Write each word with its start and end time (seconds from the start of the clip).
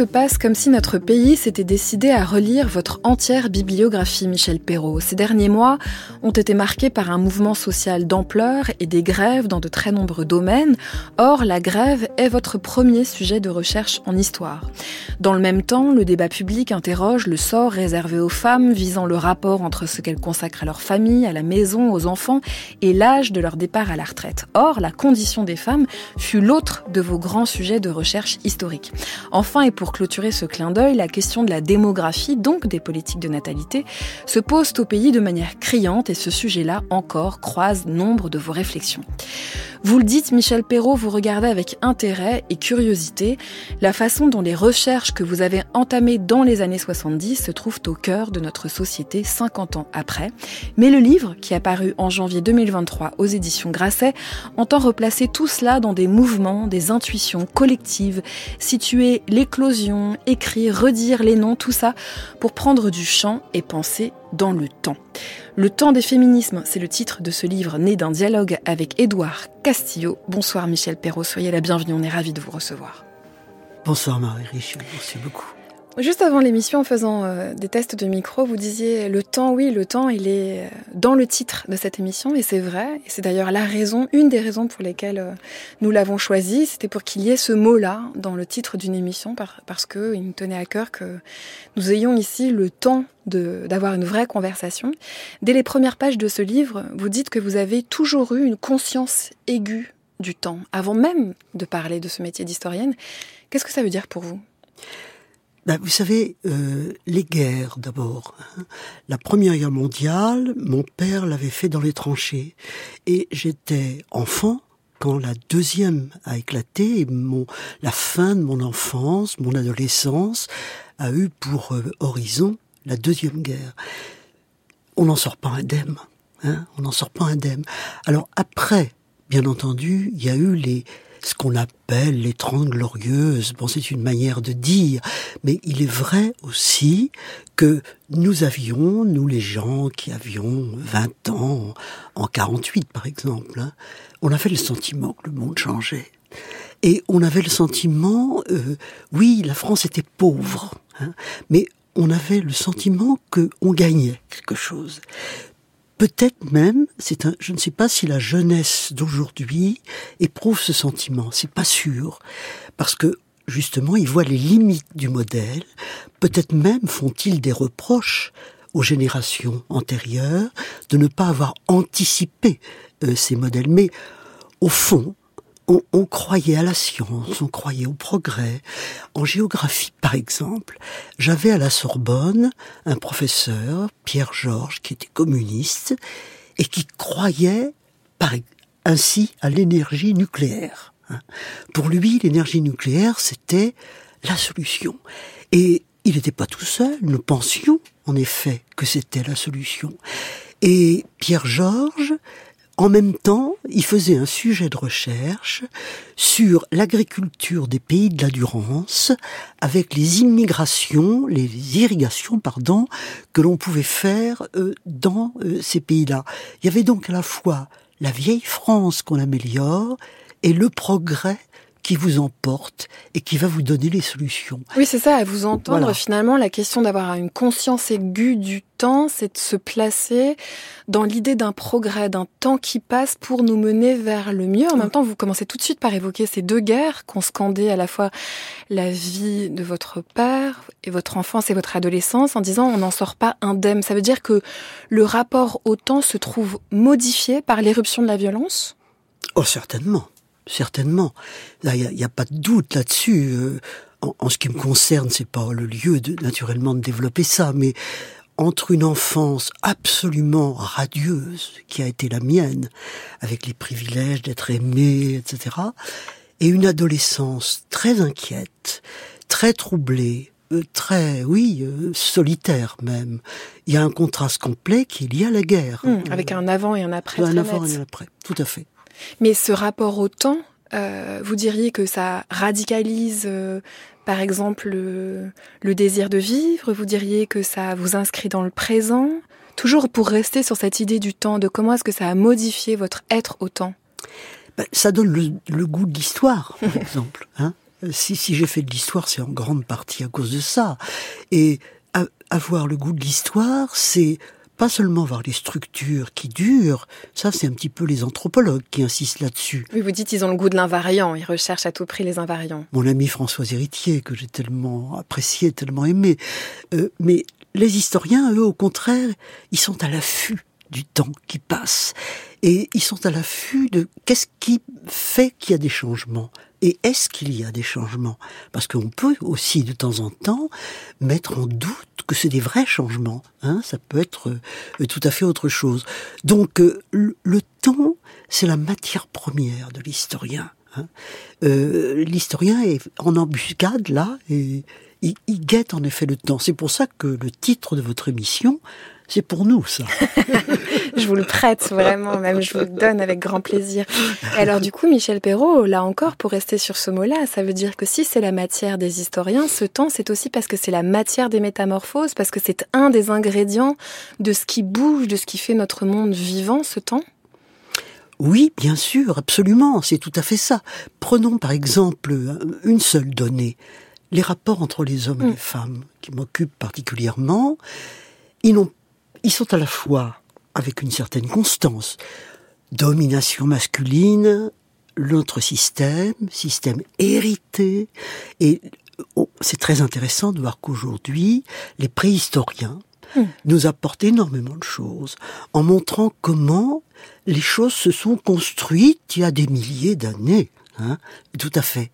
se 0.00 0.04
passe 0.06 0.38
comme 0.38 0.54
si 0.54 0.70
notre 0.70 0.96
pays 0.96 1.36
s'était 1.36 1.62
décidé 1.62 2.08
à 2.08 2.24
relire 2.24 2.68
votre 2.68 3.00
entière 3.04 3.50
bibliographie, 3.50 4.28
Michel 4.28 4.58
Perrault. 4.58 4.98
Ces 4.98 5.14
derniers 5.14 5.50
mois 5.50 5.76
ont 6.22 6.30
été 6.30 6.54
marqués 6.54 6.88
par 6.88 7.10
un 7.10 7.18
mouvement 7.18 7.52
social 7.52 8.06
d'ampleur 8.06 8.70
et 8.80 8.86
des 8.86 9.02
grèves 9.02 9.46
dans 9.46 9.60
de 9.60 9.68
très 9.68 9.92
nombreux 9.92 10.24
domaines. 10.24 10.74
Or, 11.18 11.44
la 11.44 11.60
grève 11.60 12.08
est 12.16 12.30
votre 12.30 12.56
premier 12.56 13.04
sujet 13.04 13.40
de 13.40 13.50
recherche 13.50 14.00
en 14.06 14.16
histoire. 14.16 14.70
Dans 15.20 15.34
le 15.34 15.38
même 15.38 15.62
temps, 15.62 15.92
le 15.92 16.06
débat 16.06 16.30
public 16.30 16.72
interroge 16.72 17.26
le 17.26 17.36
sort 17.36 17.70
réservé 17.70 18.20
aux 18.20 18.30
femmes, 18.30 18.72
visant 18.72 19.04
le 19.04 19.16
rapport 19.16 19.60
entre 19.60 19.84
ce 19.84 20.00
qu'elles 20.00 20.18
consacrent 20.18 20.62
à 20.62 20.66
leur 20.66 20.80
famille, 20.80 21.26
à 21.26 21.34
la 21.34 21.42
maison, 21.42 21.92
aux 21.92 22.06
enfants 22.06 22.40
et 22.80 22.94
l'âge 22.94 23.32
de 23.32 23.40
leur 23.42 23.58
départ 23.58 23.90
à 23.90 23.96
la 23.96 24.04
retraite. 24.04 24.46
Or, 24.54 24.80
la 24.80 24.92
condition 24.92 25.44
des 25.44 25.56
femmes 25.56 25.84
fut 26.16 26.40
l'autre 26.40 26.84
de 26.90 27.02
vos 27.02 27.18
grands 27.18 27.44
sujets 27.44 27.80
de 27.80 27.90
recherche 27.90 28.38
historique. 28.44 28.92
Enfin, 29.30 29.60
et 29.60 29.70
pour 29.70 29.89
clôturer 29.92 30.32
ce 30.32 30.46
clin 30.46 30.70
d'œil, 30.70 30.94
la 30.94 31.08
question 31.08 31.42
de 31.42 31.50
la 31.50 31.60
démographie, 31.60 32.36
donc 32.36 32.66
des 32.66 32.80
politiques 32.80 33.20
de 33.20 33.28
natalité, 33.28 33.84
se 34.26 34.40
pose 34.40 34.72
au 34.78 34.84
pays 34.84 35.12
de 35.12 35.20
manière 35.20 35.58
criante 35.58 36.10
et 36.10 36.14
ce 36.14 36.30
sujet-là 36.30 36.82
encore 36.90 37.40
croise 37.40 37.86
nombre 37.86 38.30
de 38.30 38.38
vos 38.38 38.52
réflexions. 38.52 39.02
Vous 39.82 39.98
le 39.98 40.04
dites, 40.04 40.30
Michel 40.30 40.62
Perrault, 40.62 40.94
vous 40.94 41.08
regardez 41.08 41.48
avec 41.48 41.78
intérêt 41.80 42.44
et 42.50 42.56
curiosité 42.56 43.38
la 43.80 43.94
façon 43.94 44.28
dont 44.28 44.42
les 44.42 44.54
recherches 44.54 45.12
que 45.12 45.24
vous 45.24 45.40
avez 45.40 45.62
entamées 45.72 46.18
dans 46.18 46.42
les 46.42 46.60
années 46.60 46.76
70 46.76 47.36
se 47.36 47.50
trouvent 47.50 47.80
au 47.86 47.94
cœur 47.94 48.30
de 48.30 48.40
notre 48.40 48.68
société 48.68 49.24
50 49.24 49.76
ans 49.76 49.86
après. 49.94 50.32
Mais 50.76 50.90
le 50.90 50.98
livre, 50.98 51.34
qui 51.40 51.54
a 51.54 51.60
paru 51.60 51.94
en 51.96 52.10
janvier 52.10 52.42
2023 52.42 53.12
aux 53.16 53.24
éditions 53.24 53.70
Grasset, 53.70 54.12
entend 54.58 54.78
replacer 54.80 55.28
tout 55.28 55.46
cela 55.46 55.80
dans 55.80 55.94
des 55.94 56.08
mouvements, 56.08 56.66
des 56.66 56.90
intuitions 56.90 57.46
collectives, 57.54 58.20
situer 58.58 59.22
l'éclosion, 59.28 59.79
écrire, 60.26 60.80
redire 60.80 61.22
les 61.22 61.36
noms, 61.36 61.56
tout 61.56 61.72
ça 61.72 61.94
pour 62.40 62.52
prendre 62.52 62.90
du 62.90 63.04
champ 63.04 63.40
et 63.54 63.62
penser 63.62 64.12
dans 64.32 64.52
le 64.52 64.68
temps. 64.68 64.96
Le 65.56 65.70
temps 65.70 65.92
des 65.92 66.02
féminismes, 66.02 66.62
c'est 66.64 66.80
le 66.80 66.88
titre 66.88 67.22
de 67.22 67.30
ce 67.30 67.46
livre 67.46 67.78
né 67.78 67.96
d'un 67.96 68.10
dialogue 68.10 68.58
avec 68.64 69.00
Édouard 69.00 69.46
Castillo. 69.62 70.18
Bonsoir 70.28 70.66
Michel 70.66 70.96
Perrault, 70.96 71.24
soyez 71.24 71.50
la 71.50 71.60
bienvenue, 71.60 71.92
on 71.92 72.02
est 72.02 72.08
ravis 72.08 72.32
de 72.32 72.40
vous 72.40 72.50
recevoir. 72.50 73.04
Bonsoir 73.84 74.20
Marie 74.20 74.44
Richaud, 74.50 74.80
merci 74.92 75.18
beaucoup. 75.18 75.59
Juste 75.98 76.22
avant 76.22 76.38
l'émission, 76.38 76.78
en 76.78 76.84
faisant 76.84 77.24
euh, 77.24 77.52
des 77.52 77.68
tests 77.68 77.96
de 77.96 78.06
micro, 78.06 78.44
vous 78.44 78.56
disiez 78.56 79.08
le 79.08 79.24
temps, 79.24 79.52
oui, 79.52 79.72
le 79.72 79.84
temps, 79.84 80.08
il 80.08 80.28
est 80.28 80.60
euh, 80.60 80.68
dans 80.94 81.14
le 81.14 81.26
titre 81.26 81.66
de 81.68 81.74
cette 81.74 81.98
émission, 81.98 82.32
et 82.36 82.42
c'est 82.42 82.60
vrai. 82.60 83.00
Et 83.04 83.08
c'est 83.08 83.22
d'ailleurs 83.22 83.50
la 83.50 83.64
raison, 83.64 84.06
une 84.12 84.28
des 84.28 84.38
raisons 84.38 84.68
pour 84.68 84.84
lesquelles 84.84 85.18
euh, 85.18 85.32
nous 85.80 85.90
l'avons 85.90 86.16
choisi, 86.16 86.66
c'était 86.66 86.86
pour 86.86 87.02
qu'il 87.02 87.22
y 87.22 87.30
ait 87.30 87.36
ce 87.36 87.52
mot-là 87.52 88.02
dans 88.14 88.36
le 88.36 88.46
titre 88.46 88.76
d'une 88.76 88.94
émission, 88.94 89.34
parce 89.66 89.84
qu'il 89.84 90.22
nous 90.22 90.32
tenait 90.32 90.56
à 90.56 90.64
cœur 90.64 90.92
que 90.92 91.18
nous 91.76 91.90
ayons 91.90 92.16
ici 92.16 92.50
le 92.50 92.70
temps 92.70 93.04
d'avoir 93.26 93.94
une 93.94 94.04
vraie 94.04 94.26
conversation. 94.26 94.92
Dès 95.42 95.52
les 95.52 95.62
premières 95.64 95.96
pages 95.96 96.18
de 96.18 96.28
ce 96.28 96.40
livre, 96.40 96.84
vous 96.94 97.08
dites 97.08 97.30
que 97.30 97.40
vous 97.40 97.56
avez 97.56 97.82
toujours 97.82 98.32
eu 98.32 98.44
une 98.44 98.56
conscience 98.56 99.30
aiguë 99.48 99.92
du 100.20 100.36
temps, 100.36 100.60
avant 100.72 100.94
même 100.94 101.34
de 101.54 101.64
parler 101.64 101.98
de 101.98 102.08
ce 102.08 102.22
métier 102.22 102.44
d'historienne. 102.44 102.94
Qu'est-ce 103.50 103.64
que 103.64 103.72
ça 103.72 103.82
veut 103.82 103.90
dire 103.90 104.06
pour 104.06 104.22
vous? 104.22 104.40
Ben, 105.70 105.78
vous 105.80 105.88
savez, 105.88 106.36
euh, 106.46 106.92
les 107.06 107.22
guerres 107.22 107.76
d'abord. 107.78 108.34
Hein. 108.40 108.64
La 109.08 109.18
Première 109.18 109.56
Guerre 109.56 109.70
mondiale, 109.70 110.52
mon 110.56 110.82
père 110.82 111.26
l'avait 111.26 111.48
fait 111.48 111.68
dans 111.68 111.78
les 111.78 111.92
tranchées. 111.92 112.56
Et 113.06 113.28
j'étais 113.30 114.04
enfant 114.10 114.62
quand 114.98 115.16
la 115.16 115.32
deuxième 115.48 116.10
a 116.24 116.38
éclaté 116.38 116.98
et 116.98 117.04
mon, 117.04 117.46
la 117.82 117.92
fin 117.92 118.34
de 118.34 118.40
mon 118.40 118.60
enfance, 118.62 119.38
mon 119.38 119.54
adolescence, 119.54 120.48
a 120.98 121.12
eu 121.12 121.28
pour 121.28 121.70
euh, 121.70 121.84
horizon 122.00 122.58
la 122.84 122.96
deuxième 122.96 123.40
guerre. 123.40 123.76
On 124.96 125.04
n'en 125.04 125.14
sort 125.14 125.36
pas 125.36 125.50
indemne. 125.50 125.94
Hein, 126.42 126.66
on 126.78 126.82
n'en 126.82 126.90
sort 126.90 127.10
pas 127.10 127.26
indemne. 127.26 127.62
Alors 128.06 128.28
après, 128.34 128.92
bien 129.28 129.46
entendu, 129.46 130.10
il 130.16 130.24
y 130.24 130.30
a 130.30 130.34
eu 130.34 130.56
les 130.56 130.82
ce 131.26 131.34
qu'on 131.34 131.56
appelle 131.56 132.20
les 132.20 132.32
Trente 132.32 132.68
Glorieuses. 132.68 133.52
Bon, 133.52 133.66
c'est 133.66 133.90
une 133.90 134.02
manière 134.02 134.40
de 134.40 134.52
dire, 134.52 135.00
mais 135.44 135.60
il 135.64 135.82
est 135.82 135.90
vrai 135.90 136.32
aussi 136.42 137.10
que 137.56 137.82
nous 138.10 138.44
avions, 138.44 139.04
nous 139.04 139.26
les 139.26 139.40
gens 139.40 139.88
qui 139.88 140.12
avions 140.12 140.70
20 140.76 141.28
ans, 141.30 141.74
en 142.14 142.26
48 142.26 142.92
par 142.92 143.06
exemple, 143.06 143.60
hein, 143.60 143.72
on 144.22 144.32
avait 144.32 144.50
le 144.50 144.56
sentiment 144.56 145.12
que 145.12 145.28
le 145.30 145.36
monde 145.36 145.58
changeait. 145.58 146.10
Et 146.82 147.02
on 147.08 147.22
avait 147.22 147.42
le 147.42 147.50
sentiment, 147.50 148.42
euh, 148.50 148.76
oui, 149.12 149.42
la 149.44 149.54
France 149.54 149.84
était 149.84 150.04
pauvre, 150.16 150.74
hein, 151.00 151.12
mais 151.50 151.66
on 151.94 152.10
avait 152.10 152.40
le 152.40 152.52
sentiment 152.52 153.18
qu'on 153.30 153.72
gagnait 153.72 154.20
quelque 154.30 154.54
chose. 154.54 155.00
Peut-être 156.00 156.50
même, 156.50 156.86
c'est 156.98 157.26
un, 157.26 157.34
je 157.40 157.52
ne 157.52 157.58
sais 157.58 157.70
pas 157.70 157.86
si 157.86 158.06
la 158.06 158.18
jeunesse 158.18 158.94
d'aujourd'hui 158.94 159.82
éprouve 160.18 160.58
ce 160.58 160.72
sentiment. 160.72 161.30
C'est 161.30 161.50
pas 161.50 161.62
sûr, 161.62 162.20
parce 162.78 162.94
que 162.94 163.18
justement, 163.46 163.96
ils 163.96 164.08
voient 164.08 164.24
les 164.24 164.38
limites 164.38 164.86
du 164.94 165.10
modèle. 165.10 165.62
Peut-être 166.18 166.54
même 166.54 166.86
font-ils 166.86 167.42
des 167.42 167.52
reproches 167.52 168.32
aux 168.72 168.82
générations 168.82 169.62
antérieures 169.68 170.48
de 170.88 170.96
ne 170.96 171.06
pas 171.06 171.26
avoir 171.26 171.52
anticipé 171.68 172.60
euh, 173.04 173.14
ces 173.14 173.36
modèles. 173.36 173.68
Mais 173.68 173.90
au 174.62 174.70
fond, 174.70 175.14
on, 175.92 176.04
croyait 176.04 176.56
à 176.56 176.62
la 176.62 176.74
science, 176.74 177.40
on 177.40 177.46
croyait 177.46 177.86
au 177.86 177.92
progrès. 177.92 178.60
En 179.14 179.24
géographie, 179.24 179.92
par 180.00 180.14
exemple, 180.14 180.78
j'avais 181.18 181.50
à 181.50 181.58
la 181.58 181.70
Sorbonne 181.70 182.50
un 182.86 182.96
professeur, 182.96 183.88
Pierre 184.04 184.32
Georges, 184.32 184.80
qui 184.80 184.94
était 184.94 185.08
communiste 185.12 185.94
et 186.58 186.64
qui 186.64 186.86
croyait 186.98 187.72
par, 188.18 188.32
ainsi 188.84 189.34
à 189.40 189.50
l'énergie 189.50 190.14
nucléaire. 190.14 190.92
Hein. 191.08 191.20
Pour 191.72 191.88
lui, 191.88 192.18
l'énergie 192.22 192.60
nucléaire, 192.60 193.20
c'était 193.20 193.74
la 194.24 194.36
solution. 194.36 194.98
Et 195.52 195.82
il 196.04 196.14
n'était 196.14 196.32
pas 196.32 196.46
tout 196.46 196.64
seul, 196.64 196.98
nous 197.02 197.18
pensions 197.18 197.80
en 198.06 198.16
effet 198.16 198.62
que 198.76 198.86
c'était 198.86 199.22
la 199.22 199.36
solution. 199.36 199.96
Et 200.62 201.06
Pierre 201.18 201.46
Georges 201.46 202.14
en 202.80 202.88
même 202.88 203.12
temps, 203.12 203.56
il 203.68 203.84
faisait 203.84 204.16
un 204.16 204.24
sujet 204.24 204.70
de 204.70 204.76
recherche 204.78 205.64
sur 206.16 206.64
l'agriculture 206.72 207.68
des 207.68 207.78
pays 207.78 208.08
de 208.08 208.22
la 208.22 208.30
Durance 208.30 209.12
avec 209.60 209.94
les 209.94 210.22
immigrations, 210.22 211.26
les 211.26 211.76
irrigations, 211.78 212.38
pardon, 212.38 212.86
que 213.34 213.42
l'on 213.42 213.58
pouvait 213.58 213.82
faire 213.82 214.44
euh, 214.56 214.72
dans 214.86 215.34
euh, 215.44 215.60
ces 215.60 215.80
pays-là. 215.80 216.24
Il 216.62 216.66
y 216.66 216.68
avait 216.70 216.82
donc 216.82 217.10
à 217.10 217.12
la 217.12 217.22
fois 217.22 217.68
la 218.00 218.12
vieille 218.12 218.40
France 218.40 219.02
qu'on 219.02 219.18
améliore 219.18 219.98
et 220.42 220.54
le 220.54 220.70
progrès 220.70 221.38
qui 221.82 221.96
vous 221.96 222.18
emporte 222.18 222.88
et 223.14 223.20
qui 223.20 223.36
va 223.36 223.46
vous 223.46 223.62
donner 223.62 223.88
les 223.90 224.00
solutions. 224.00 224.60
Oui, 224.76 224.86
c'est 224.86 224.98
ça, 224.98 225.16
à 225.16 225.24
vous 225.24 225.46
entendre. 225.46 225.92
Finalement, 225.92 226.36
la 226.36 226.50
question 226.50 226.82
d'avoir 226.82 227.14
une 227.14 227.30
conscience 227.30 227.90
aiguë 227.90 228.36
du 228.36 228.62
temps, 228.62 229.08
c'est 229.08 229.34
de 229.34 229.38
se 229.38 229.56
placer 229.56 230.36
dans 230.88 231.04
l'idée 231.04 231.34
d'un 231.34 231.52
progrès, 231.52 232.08
d'un 232.08 232.26
temps 232.40 232.58
qui 232.58 232.80
passe 232.80 233.16
pour 233.18 233.42
nous 233.42 233.56
mener 233.56 233.94
vers 233.94 234.32
le 234.32 234.46
mieux. 234.46 234.68
En 234.70 234.76
même 234.76 234.90
temps, 234.90 235.02
vous 235.02 235.16
commencez 235.16 235.46
tout 235.46 235.56
de 235.56 235.62
suite 235.62 235.80
par 235.80 235.94
évoquer 235.94 236.26
ces 236.26 236.42
deux 236.42 236.60
guerres 236.60 237.04
qu'ont 237.06 237.20
scandé 237.20 237.70
à 237.70 237.76
la 237.76 237.86
fois 237.86 238.10
la 238.68 238.90
vie 238.90 239.50
de 239.50 239.62
votre 239.62 240.00
père 240.00 240.62
et 240.84 240.90
votre 240.90 241.16
enfance 241.16 241.50
et 241.50 241.54
votre 241.54 241.76
adolescence 241.76 242.36
en 242.36 242.40
disant 242.40 242.66
on 242.66 242.78
n'en 242.78 242.90
sort 242.90 243.16
pas 243.16 243.36
indemne. 243.40 243.82
Ça 243.82 243.94
veut 243.94 244.02
dire 244.02 244.22
que 244.22 244.42
le 244.88 245.04
rapport 245.04 245.60
au 245.64 245.76
temps 245.76 246.02
se 246.02 246.16
trouve 246.18 246.58
modifié 246.70 247.42
par 247.42 247.62
l'éruption 247.62 248.02
de 248.02 248.06
la 248.06 248.16
violence? 248.16 248.76
Oh, 249.34 249.44
certainement 249.44 250.08
certainement. 250.50 251.14
Il 251.64 251.90
n'y 251.94 252.04
a, 252.04 252.08
pas 252.08 252.24
de 252.24 252.36
doute 252.36 252.74
là-dessus. 252.74 253.30
Euh, 253.32 253.60
en, 254.00 254.28
ce 254.28 254.38
qui 254.38 254.48
me 254.48 254.54
concerne, 254.54 255.10
c'est 255.10 255.28
pas 255.28 255.52
le 255.52 255.66
lieu 255.66 256.00
de, 256.00 256.22
naturellement 256.22 256.74
de 256.74 256.80
développer 256.80 257.22
ça, 257.22 257.52
mais 257.54 257.74
entre 258.38 258.70
une 258.70 258.84
enfance 258.84 259.50
absolument 259.60 260.54
radieuse, 260.54 261.52
qui 261.68 261.82
a 261.82 261.86
été 261.86 262.08
la 262.08 262.20
mienne, 262.20 262.70
avec 263.20 263.46
les 263.46 263.52
privilèges 263.52 264.22
d'être 264.22 264.50
aimé, 264.50 265.14
etc., 265.14 265.56
et 266.42 266.48
une 266.48 266.64
adolescence 266.64 267.64
très 267.68 268.00
inquiète, 268.00 268.80
très 269.28 269.52
troublée, 269.52 270.32
euh, 270.52 270.62
très, 270.72 271.22
oui, 271.22 271.60
euh, 271.62 271.92
solitaire 271.92 272.76
même. 272.82 273.20
Il 273.66 273.74
y 273.74 273.76
a 273.76 273.82
un 273.84 273.90
contraste 273.90 274.38
complet 274.38 274.86
qui 274.86 275.04
est 275.04 275.12
lié 275.12 275.26
à 275.26 275.30
la 275.30 275.42
guerre. 275.42 275.82
Mmh, 275.84 276.10
avec 276.10 276.32
un 276.32 276.48
avant 276.48 276.74
et 276.74 276.82
un 276.82 276.92
après. 276.92 277.22
Un 277.22 277.36
avant 277.36 277.64
et 277.66 277.76
un 277.76 277.82
après, 277.82 278.06
tout 278.24 278.34
à 278.38 278.46
fait. 278.46 278.66
Mais 279.20 279.34
ce 279.34 279.52
rapport 279.52 279.98
au 279.98 280.08
temps, 280.08 280.38
euh, 280.74 281.20
vous 281.24 281.36
diriez 281.36 281.70
que 281.70 281.86
ça 281.86 282.24
radicalise 282.30 283.24
euh, 283.26 283.60
par 284.04 284.20
exemple 284.20 284.68
le, 284.68 285.30
le 285.62 285.74
désir 285.74 286.08
de 286.08 286.18
vivre? 286.18 286.72
Vous 286.72 286.84
diriez 286.84 287.26
que 287.26 287.42
ça 287.42 287.74
vous 287.74 287.96
inscrit 287.96 288.28
dans 288.28 288.42
le 288.42 288.50
présent? 288.50 289.10
Toujours 289.56 289.88
pour 289.88 290.08
rester 290.08 290.42
sur 290.42 290.56
cette 290.56 290.80
idée 290.80 290.98
du 290.98 291.12
temps, 291.12 291.38
de 291.38 291.48
comment 291.48 291.74
est-ce 291.74 291.84
que 291.84 291.92
ça 291.92 292.08
a 292.08 292.14
modifié 292.14 292.76
votre 292.76 293.02
être 293.10 293.36
au 293.40 293.48
temps? 293.48 293.74
Ben, 294.56 294.66
Ça 294.72 294.92
donne 294.92 295.12
le, 295.48 295.66
goût 295.66 295.86
de 295.86 295.94
l'histoire, 295.94 296.56
par 296.60 296.76
exemple. 296.80 297.28
Hein 297.38 297.52
si, 297.90 298.16
si 298.16 298.34
j'ai 298.34 298.46
fait 298.46 298.62
de 298.62 298.70
l'histoire, 298.70 299.08
c'est 299.08 299.22
en 299.22 299.28
grande 299.28 299.64
partie 299.64 300.04
à 300.04 300.08
cause 300.08 300.30
de 300.30 300.40
ça. 300.40 300.76
Et 301.30 301.60
avoir 302.30 302.68
le 302.68 302.76
goût 302.76 302.92
de 302.92 303.00
l'histoire, 303.00 303.74
c'est 303.74 304.18
pas 304.60 304.68
seulement 304.68 305.06
voir 305.06 305.22
les 305.24 305.32
structures 305.32 306.12
qui 306.12 306.28
durent, 306.28 306.86
ça 307.14 307.32
c'est 307.32 307.46
un 307.46 307.52
petit 307.52 307.70
peu 307.70 307.86
les 307.86 308.04
anthropologues 308.04 308.60
qui 308.70 308.82
insistent 308.82 309.20
là-dessus. 309.20 309.64
Oui, 309.72 309.80
vous 309.80 309.90
dites 309.90 310.12
ils 310.12 310.22
ont 310.22 310.28
le 310.28 310.36
goût 310.36 310.50
de 310.50 310.56
l'invariant, 310.56 311.14
ils 311.14 311.24
recherchent 311.24 311.64
à 311.64 311.72
tout 311.72 311.86
prix 311.86 312.04
les 312.04 312.18
invariants. 312.18 312.66
Mon 312.72 312.86
ami 312.86 313.06
François 313.06 313.46
Héritier, 313.50 314.02
que 314.02 314.14
j'ai 314.14 314.26
tellement 314.26 314.98
apprécié, 314.98 315.50
tellement 315.52 315.86
aimé. 315.86 316.18
Euh, 316.74 316.92
mais 317.00 317.24
les 317.54 317.78
historiens, 317.78 318.34
eux, 318.34 318.44
au 318.44 318.52
contraire, 318.52 319.08
ils 319.50 319.58
sont 319.58 319.82
à 319.82 319.88
l'affût 319.88 320.44
du 320.70 320.84
temps 320.84 321.12
qui 321.26 321.38
passe. 321.38 321.94
Et 322.42 322.70
ils 322.74 322.82
sont 322.82 323.04
à 323.06 323.10
l'affût 323.10 323.68
de 323.70 323.88
qu'est-ce 324.04 324.26
qui 324.38 324.62
fait 324.86 325.34
qu'il 325.38 325.52
y 325.52 325.54
a 325.54 325.58
des 325.58 325.68
changements. 325.68 326.30
Et 326.62 326.78
est-ce 326.82 327.08
qu'il 327.08 327.34
y 327.34 327.44
a 327.44 327.52
des 327.52 327.62
changements? 327.62 328.18
Parce 328.52 328.66
qu'on 328.66 328.90
peut 328.90 329.16
aussi 329.20 329.62
de 329.62 329.72
temps 329.72 330.00
en 330.00 330.10
temps 330.10 330.50
mettre 331.00 331.38
en 331.38 331.46
doute 331.46 332.02
que 332.06 332.14
c'est 332.14 332.28
des 332.28 332.40
vrais 332.40 332.66
changements. 332.66 333.22
Hein 333.42 333.60
ça 333.64 333.78
peut 333.78 333.98
être 333.98 334.30
euh, 334.80 334.86
tout 334.86 335.00
à 335.02 335.10
fait 335.10 335.24
autre 335.24 335.48
chose. 335.48 335.84
Donc 336.24 336.60
euh, 336.60 336.82
le, 336.90 337.14
temps, 337.62 337.96
c'est 338.28 338.46
la 338.46 338.56
matière 338.56 339.06
première 339.06 339.70
de 339.72 339.80
l'historien. 339.80 340.50
Hein 340.76 340.86
euh, 341.42 342.04
l'historien 342.04 342.62
est 342.62 342.88
en 342.98 343.16
embuscade 343.16 343.88
là 343.88 344.18
et 344.28 344.64
il, 345.02 345.14
il 345.26 345.40
guette 345.40 345.72
en 345.72 345.82
effet 345.82 346.06
le 346.06 346.16
temps. 346.16 346.38
C'est 346.38 346.52
pour 346.52 346.70
ça 346.70 346.86
que 346.86 347.06
le 347.06 347.30
titre 347.30 347.74
de 347.74 347.80
votre 347.80 348.08
émission, 348.08 348.60
c'est 349.12 349.22
pour 349.22 349.44
nous, 349.44 349.64
ça. 349.64 349.84
je 350.96 351.06
vous 351.06 351.16
le 351.16 351.24
prête 351.24 351.68
vraiment, 351.68 352.18
même 352.18 352.40
je 352.40 352.52
vous 352.52 352.60
le 352.60 352.66
donne 352.66 353.00
avec 353.00 353.18
grand 353.18 353.40
plaisir. 353.40 353.84
Et 354.36 354.40
alors 354.40 354.60
du 354.60 354.70
coup, 354.70 354.88
Michel 354.88 355.20
Perrault, 355.20 355.64
là 355.64 355.82
encore, 355.82 356.16
pour 356.16 356.30
rester 356.30 356.58
sur 356.58 356.76
ce 356.76 356.90
mot-là, 356.90 357.26
ça 357.26 357.42
veut 357.42 357.52
dire 357.52 357.76
que 357.76 357.86
si 357.86 358.04
c'est 358.04 358.20
la 358.20 358.32
matière 358.32 358.78
des 358.78 359.00
historiens, 359.00 359.48
ce 359.48 359.64
temps, 359.64 359.88
c'est 359.90 360.10
aussi 360.10 360.30
parce 360.30 360.46
que 360.46 360.56
c'est 360.56 360.70
la 360.70 360.84
matière 360.84 361.28
des 361.28 361.40
métamorphoses, 361.40 362.14
parce 362.14 362.30
que 362.30 362.40
c'est 362.42 362.66
un 362.72 362.90
des 362.90 363.10
ingrédients 363.10 363.76
de 364.20 364.32
ce 364.32 364.46
qui 364.46 364.62
bouge, 364.62 365.08
de 365.08 365.16
ce 365.16 365.26
qui 365.26 365.38
fait 365.38 365.54
notre 365.54 365.86
monde 365.86 366.14
vivant, 366.14 366.62
ce 366.62 366.78
temps? 366.78 367.02
Oui, 368.20 368.52
bien 368.56 368.76
sûr, 368.76 369.18
absolument, 369.18 369.80
c'est 369.80 369.98
tout 369.98 370.12
à 370.14 370.22
fait 370.22 370.36
ça. 370.36 370.62
Prenons 371.00 371.38
par 371.38 371.52
exemple 371.52 372.14
une 372.64 372.78
seule 372.78 373.10
donnée, 373.10 373.56
les 374.12 374.22
rapports 374.22 374.62
entre 374.62 374.84
les 374.84 375.08
hommes 375.08 375.22
et 375.22 375.26
les 375.26 375.32
mm. 375.32 375.36
femmes, 375.36 375.84
qui 376.02 376.12
m'occupent 376.12 376.56
particulièrement. 376.58 377.56
Ils 378.42 378.54
n'ont 378.54 378.70
ils 379.22 379.32
sont 379.32 379.52
à 379.54 379.56
la 379.56 379.66
fois 379.66 380.16
avec 380.54 380.82
une 380.82 380.90
certaine 380.90 381.28
constance, 381.28 381.96
domination 382.72 383.46
masculine, 383.46 384.50
l'autre 384.96 385.40
système, 385.40 386.14
système 386.30 386.82
hérité, 386.98 387.88
et 388.40 388.60
oh, 389.16 389.28
c'est 389.40 389.58
très 389.58 389.80
intéressant 389.80 390.32
de 390.32 390.40
voir 390.40 390.58
qu'aujourd'hui, 390.60 391.44
les 391.78 391.88
préhistoriens 391.88 392.80
hmm. 393.16 393.24
nous 393.44 393.66
apportent 393.66 394.04
énormément 394.04 394.56
de 394.56 394.64
choses, 394.64 395.16
en 395.52 395.62
montrant 395.62 396.12
comment 396.20 396.82
les 397.26 397.40
choses 397.40 397.74
se 397.74 397.90
sont 397.90 398.16
construites 398.16 399.16
il 399.16 399.20
y 399.22 399.24
a 399.24 399.30
des 399.30 399.46
milliers 399.46 399.96
d'années. 399.96 400.50
Hein, 400.78 400.98
tout 401.38 401.50
à 401.54 401.62
fait. 401.62 401.90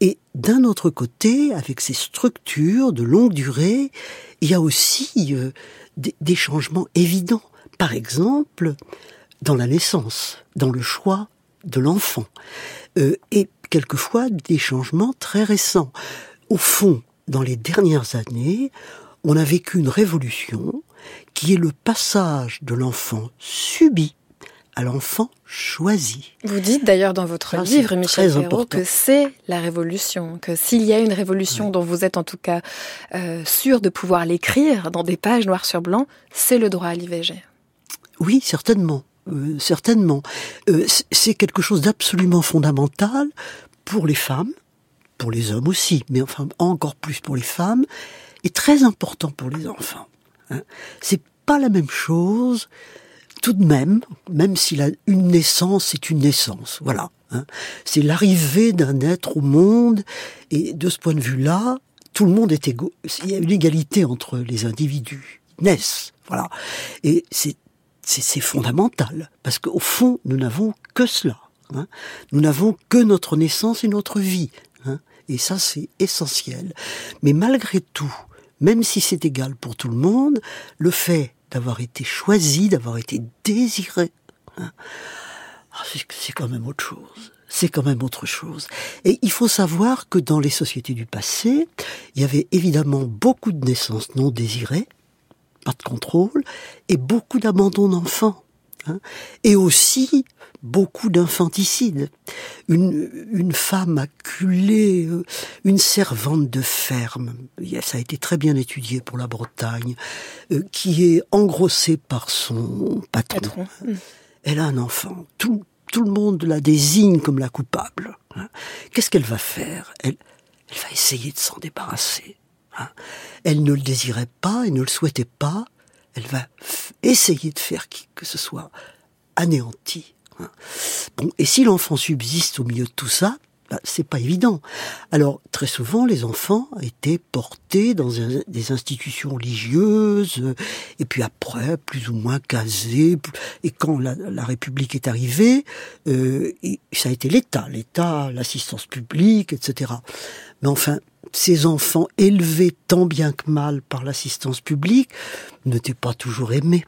Et 0.00 0.18
d'un 0.34 0.64
autre 0.64 0.90
côté, 0.90 1.54
avec 1.54 1.80
ces 1.80 1.94
structures 1.94 2.92
de 2.92 3.04
longue 3.04 3.32
durée, 3.32 3.92
il 4.40 4.50
y 4.50 4.54
a 4.54 4.60
aussi 4.60 5.34
euh, 5.34 5.52
des, 5.96 6.34
changements 6.34 6.86
évidents. 6.94 7.42
Par 7.78 7.92
exemple, 7.92 8.74
dans 9.42 9.54
la 9.54 9.66
naissance, 9.66 10.38
dans 10.54 10.70
le 10.70 10.82
choix 10.82 11.28
de 11.64 11.80
l'enfant. 11.80 12.26
Euh, 12.98 13.16
et 13.30 13.48
quelquefois 13.70 14.28
des 14.30 14.58
changements 14.58 15.14
très 15.18 15.44
récents. 15.44 15.92
Au 16.48 16.56
fond, 16.56 17.02
dans 17.28 17.42
les 17.42 17.56
dernières 17.56 18.14
années, 18.14 18.70
on 19.24 19.36
a 19.36 19.44
vécu 19.44 19.78
une 19.78 19.88
révolution 19.88 20.82
qui 21.34 21.54
est 21.54 21.58
le 21.58 21.72
passage 21.72 22.60
de 22.62 22.74
l'enfant 22.74 23.30
subi 23.38 24.14
à 24.76 24.82
l'enfant 24.82 25.30
choisi. 25.46 26.32
Vous 26.44 26.60
dites 26.60 26.84
d'ailleurs 26.84 27.14
dans 27.14 27.24
votre 27.24 27.56
livre, 27.62 27.96
Michel 27.96 28.30
Perrault, 28.30 28.66
que 28.66 28.84
c'est 28.84 29.32
la 29.48 29.58
révolution, 29.58 30.38
que 30.38 30.54
s'il 30.54 30.82
y 30.82 30.92
a 30.92 30.98
une 31.00 31.14
révolution 31.14 31.70
dont 31.70 31.80
vous 31.80 32.04
êtes 32.04 32.18
en 32.18 32.24
tout 32.24 32.36
cas 32.36 32.60
euh, 33.14 33.42
sûr 33.46 33.80
de 33.80 33.88
pouvoir 33.88 34.26
l'écrire 34.26 34.90
dans 34.90 35.02
des 35.02 35.16
pages 35.16 35.46
noir 35.46 35.64
sur 35.64 35.80
blanc, 35.80 36.06
c'est 36.30 36.58
le 36.58 36.68
droit 36.68 36.88
à 36.88 36.94
l'IVG. 36.94 37.42
Oui, 38.20 38.40
certainement. 38.44 39.02
Euh, 39.32 39.58
certainement. 39.58 40.22
Euh, 40.68 40.86
c'est 41.10 41.34
quelque 41.34 41.62
chose 41.62 41.80
d'absolument 41.80 42.42
fondamental 42.42 43.28
pour 43.86 44.06
les 44.06 44.14
femmes, 44.14 44.52
pour 45.16 45.30
les 45.30 45.52
hommes 45.52 45.68
aussi, 45.68 46.04
mais 46.10 46.20
enfin 46.20 46.48
encore 46.58 46.96
plus 46.96 47.20
pour 47.20 47.34
les 47.34 47.42
femmes, 47.42 47.86
et 48.44 48.50
très 48.50 48.82
important 48.82 49.30
pour 49.30 49.48
les 49.48 49.66
enfants. 49.66 50.06
Hein. 50.50 50.60
C'est 51.00 51.22
pas 51.46 51.58
la 51.58 51.70
même 51.70 51.88
chose 51.88 52.68
tout 53.46 53.52
de 53.52 53.64
même, 53.64 54.00
même 54.28 54.56
si 54.56 54.82
a 54.82 54.88
une 55.06 55.28
naissance 55.28 55.94
est 55.94 56.10
une 56.10 56.18
naissance, 56.18 56.80
voilà. 56.82 57.10
Hein. 57.30 57.44
C'est 57.84 58.02
l'arrivée 58.02 58.72
d'un 58.72 58.98
être 59.00 59.36
au 59.36 59.40
monde, 59.40 60.02
et 60.50 60.72
de 60.72 60.88
ce 60.88 60.98
point 60.98 61.14
de 61.14 61.20
vue-là, 61.20 61.76
tout 62.12 62.24
le 62.24 62.32
monde 62.32 62.50
est 62.50 62.66
égaux. 62.66 62.90
Il 63.22 63.30
y 63.30 63.36
a 63.36 63.38
une 63.38 63.52
égalité 63.52 64.04
entre 64.04 64.38
les 64.38 64.64
individus, 64.64 65.42
naissent, 65.60 66.12
voilà. 66.26 66.50
Et 67.04 67.24
c'est 67.30 67.54
c'est 68.02 68.40
fondamental, 68.40 69.30
parce 69.44 69.60
qu'au 69.60 69.78
fond, 69.78 70.18
nous 70.24 70.36
n'avons 70.36 70.74
que 70.94 71.06
cela. 71.06 71.38
Hein. 71.72 71.86
Nous 72.32 72.40
n'avons 72.40 72.76
que 72.88 72.98
notre 72.98 73.36
naissance 73.36 73.84
et 73.84 73.88
notre 73.88 74.18
vie. 74.18 74.50
Hein. 74.86 74.98
Et 75.28 75.38
ça, 75.38 75.60
c'est 75.60 75.88
essentiel. 76.00 76.74
Mais 77.22 77.32
malgré 77.32 77.80
tout, 77.80 78.12
même 78.58 78.82
si 78.82 79.00
c'est 79.00 79.24
égal 79.24 79.54
pour 79.54 79.76
tout 79.76 79.88
le 79.88 79.96
monde, 79.96 80.40
le 80.78 80.90
fait 80.90 81.35
d'avoir 81.50 81.80
été 81.80 82.04
choisi, 82.04 82.68
d'avoir 82.68 82.98
été 82.98 83.20
désiré. 83.44 84.12
Ah, 84.58 84.72
c'est 85.92 86.32
quand 86.32 86.48
même 86.48 86.66
autre 86.66 86.82
chose. 86.84 87.32
C'est 87.48 87.68
quand 87.68 87.84
même 87.84 88.02
autre 88.02 88.26
chose. 88.26 88.66
Et 89.04 89.18
il 89.22 89.30
faut 89.30 89.48
savoir 89.48 90.08
que 90.08 90.18
dans 90.18 90.40
les 90.40 90.50
sociétés 90.50 90.94
du 90.94 91.06
passé, 91.06 91.68
il 92.14 92.22
y 92.22 92.24
avait 92.24 92.48
évidemment 92.50 93.04
beaucoup 93.04 93.52
de 93.52 93.64
naissances 93.64 94.14
non 94.16 94.30
désirées, 94.30 94.88
pas 95.64 95.72
de 95.72 95.82
contrôle, 95.82 96.42
et 96.88 96.96
beaucoup 96.96 97.38
d'abandon 97.38 97.88
d'enfants. 97.88 98.42
Hein. 98.88 99.00
Et 99.44 99.56
aussi 99.56 100.24
beaucoup 100.62 101.10
d'infanticides. 101.10 102.10
Une, 102.68 103.28
une 103.32 103.52
femme 103.52 103.98
acculée, 103.98 105.06
euh, 105.06 105.24
une 105.64 105.78
servante 105.78 106.50
de 106.50 106.60
ferme, 106.60 107.34
ça 107.82 107.98
a 107.98 108.00
été 108.00 108.18
très 108.18 108.36
bien 108.36 108.56
étudié 108.56 109.00
pour 109.00 109.18
la 109.18 109.26
Bretagne, 109.26 109.94
euh, 110.52 110.62
qui 110.72 111.04
est 111.04 111.22
engrossée 111.30 111.96
par 111.96 112.30
son 112.30 113.02
patron. 113.12 113.66
Hmm. 113.84 113.94
Elle 114.42 114.58
a 114.58 114.64
un 114.64 114.78
enfant. 114.78 115.26
Tout, 115.38 115.64
tout 115.92 116.02
le 116.02 116.10
monde 116.10 116.42
la 116.44 116.60
désigne 116.60 117.20
comme 117.20 117.38
la 117.38 117.48
coupable. 117.48 118.16
Hein. 118.34 118.48
Qu'est-ce 118.92 119.10
qu'elle 119.10 119.24
va 119.24 119.38
faire? 119.38 119.92
Elle, 120.00 120.16
elle 120.68 120.78
va 120.78 120.90
essayer 120.92 121.32
de 121.32 121.38
s'en 121.38 121.58
débarrasser. 121.58 122.36
Hein. 122.78 122.88
Elle 123.44 123.62
ne 123.62 123.72
le 123.72 123.80
désirait 123.80 124.28
pas, 124.40 124.64
elle 124.66 124.74
ne 124.74 124.80
le 124.80 124.88
souhaitait 124.88 125.28
pas. 125.38 125.64
Elle 126.16 126.26
va 126.26 126.46
essayer 127.02 127.52
de 127.52 127.58
faire 127.58 127.86
que 128.14 128.24
ce 128.24 128.38
soit 128.38 128.70
anéanti. 129.36 130.14
Bon, 131.16 131.30
et 131.38 131.44
si 131.44 131.64
l'enfant 131.64 131.96
subsiste 131.96 132.58
au 132.60 132.64
milieu 132.64 132.84
de 132.84 132.90
tout 132.90 133.08
ça, 133.08 133.38
bah, 133.70 133.80
c'est 133.82 134.06
pas 134.06 134.20
évident. 134.20 134.60
Alors 135.10 135.40
très 135.50 135.66
souvent, 135.66 136.06
les 136.06 136.24
enfants 136.24 136.68
étaient 136.82 137.18
portés 137.18 137.94
dans 137.94 138.10
des 138.46 138.72
institutions 138.72 139.30
religieuses, 139.34 140.54
et 141.00 141.04
puis 141.04 141.22
après, 141.22 141.76
plus 141.76 142.08
ou 142.08 142.14
moins 142.14 142.38
casés. 142.38 143.18
Et 143.64 143.70
quand 143.70 143.98
la, 143.98 144.44
République 144.44 144.94
est 144.94 145.08
arrivée, 145.08 145.64
euh, 146.06 146.52
ça 146.92 147.08
a 147.08 147.12
été 147.12 147.28
l'État, 147.28 147.66
l'État, 147.68 148.30
l'assistance 148.32 148.86
publique, 148.86 149.52
etc. 149.52 149.92
Mais 150.62 150.68
enfin, 150.68 150.98
ces 151.32 151.66
enfants 151.66 152.08
élevés 152.18 152.74
tant 152.88 153.06
bien 153.06 153.32
que 153.32 153.50
mal 153.50 153.82
par 153.82 154.04
l'assistance 154.04 154.60
publique 154.60 155.10
n'étaient 155.64 155.94
pas 155.94 156.14
toujours 156.14 156.52
aimés. 156.52 156.84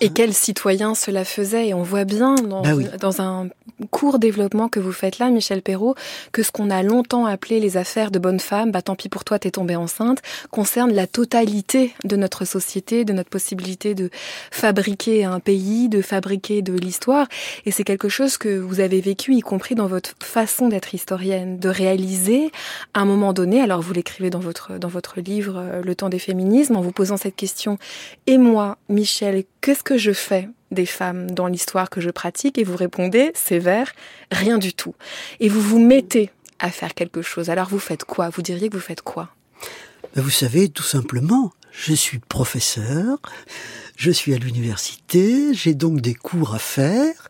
Et 0.00 0.10
quel 0.10 0.34
citoyen 0.34 0.94
cela 0.94 1.24
faisait 1.24 1.68
Et 1.68 1.74
on 1.74 1.82
voit 1.82 2.04
bien 2.04 2.34
dans, 2.34 2.62
Bah 2.62 2.74
oui. 2.74 2.86
dans 3.00 3.20
un 3.22 3.48
court 3.90 4.18
développement 4.18 4.68
que 4.68 4.80
vous 4.80 4.92
faites 4.92 5.18
là, 5.18 5.28
Michel 5.30 5.62
Perrault, 5.62 5.94
que 6.32 6.42
ce 6.42 6.50
qu'on 6.50 6.70
a 6.70 6.82
longtemps 6.82 7.26
appelé 7.26 7.60
les 7.60 7.76
affaires 7.76 8.10
de 8.10 8.18
bonne 8.18 8.40
femme, 8.40 8.70
bah 8.70 8.82
tant 8.82 8.94
pis 8.94 9.08
pour 9.08 9.24
toi, 9.24 9.38
t'es 9.38 9.50
tombée 9.50 9.76
enceinte, 9.76 10.22
concerne 10.50 10.92
la 10.92 11.06
totalité 11.06 11.92
de 12.04 12.16
notre 12.16 12.44
société, 12.44 13.04
de 13.04 13.12
notre 13.12 13.28
possibilité 13.28 13.94
de 13.94 14.10
fabriquer 14.50 15.24
un 15.24 15.40
pays, 15.40 15.88
de 15.88 16.00
fabriquer 16.00 16.62
de 16.62 16.72
l'histoire. 16.72 17.26
Et 17.66 17.70
c'est 17.70 17.84
quelque 17.84 18.08
chose 18.08 18.38
que 18.38 18.58
vous 18.58 18.80
avez 18.80 19.00
vécu, 19.00 19.34
y 19.34 19.40
compris 19.40 19.74
dans 19.74 19.86
votre 19.86 20.14
façon 20.22 20.68
d'être 20.68 20.94
historienne, 20.94 21.58
de 21.58 21.68
réaliser 21.68 22.50
à 22.94 23.00
un 23.00 23.04
moment 23.04 23.32
donné, 23.32 23.60
alors 23.60 23.82
vous 23.82 23.92
l'écrivez 23.92 24.30
dans 24.30 24.38
votre, 24.38 24.78
dans 24.78 24.88
votre 24.88 25.20
livre 25.20 25.56
euh, 25.58 25.82
Le 25.82 25.94
temps 25.94 26.08
des 26.08 26.18
féminismes, 26.18 26.76
en 26.76 26.80
vous 26.80 26.92
posant 26.92 27.16
cette 27.16 27.36
question, 27.36 27.78
et 28.26 28.38
moi, 28.38 28.78
Michel, 28.88 29.44
qu'est-ce 29.76 29.84
que 29.84 29.98
je 29.98 30.12
fais 30.12 30.48
des 30.70 30.86
femmes 30.86 31.30
dans 31.30 31.48
l'histoire 31.48 31.90
que 31.90 32.00
je 32.00 32.08
pratique? 32.08 32.56
Et 32.56 32.64
vous 32.64 32.76
répondez, 32.76 33.30
sévère, 33.34 33.92
rien 34.30 34.56
du 34.56 34.72
tout. 34.72 34.94
Et 35.38 35.50
vous 35.50 35.60
vous 35.60 35.78
mettez 35.78 36.30
à 36.58 36.70
faire 36.70 36.94
quelque 36.94 37.20
chose. 37.20 37.50
Alors 37.50 37.68
vous 37.68 37.78
faites 37.78 38.04
quoi? 38.04 38.30
Vous 38.30 38.40
diriez 38.40 38.70
que 38.70 38.74
vous 38.74 38.82
faites 38.82 39.02
quoi? 39.02 39.28
Ben, 40.14 40.22
Vous 40.22 40.30
savez, 40.30 40.70
tout 40.70 40.82
simplement, 40.82 41.52
je 41.72 41.92
suis 41.92 42.18
professeur, 42.20 43.18
je 43.96 44.10
suis 44.10 44.32
à 44.32 44.38
l'université, 44.38 45.52
j'ai 45.52 45.74
donc 45.74 46.00
des 46.00 46.14
cours 46.14 46.54
à 46.54 46.58
faire, 46.58 47.28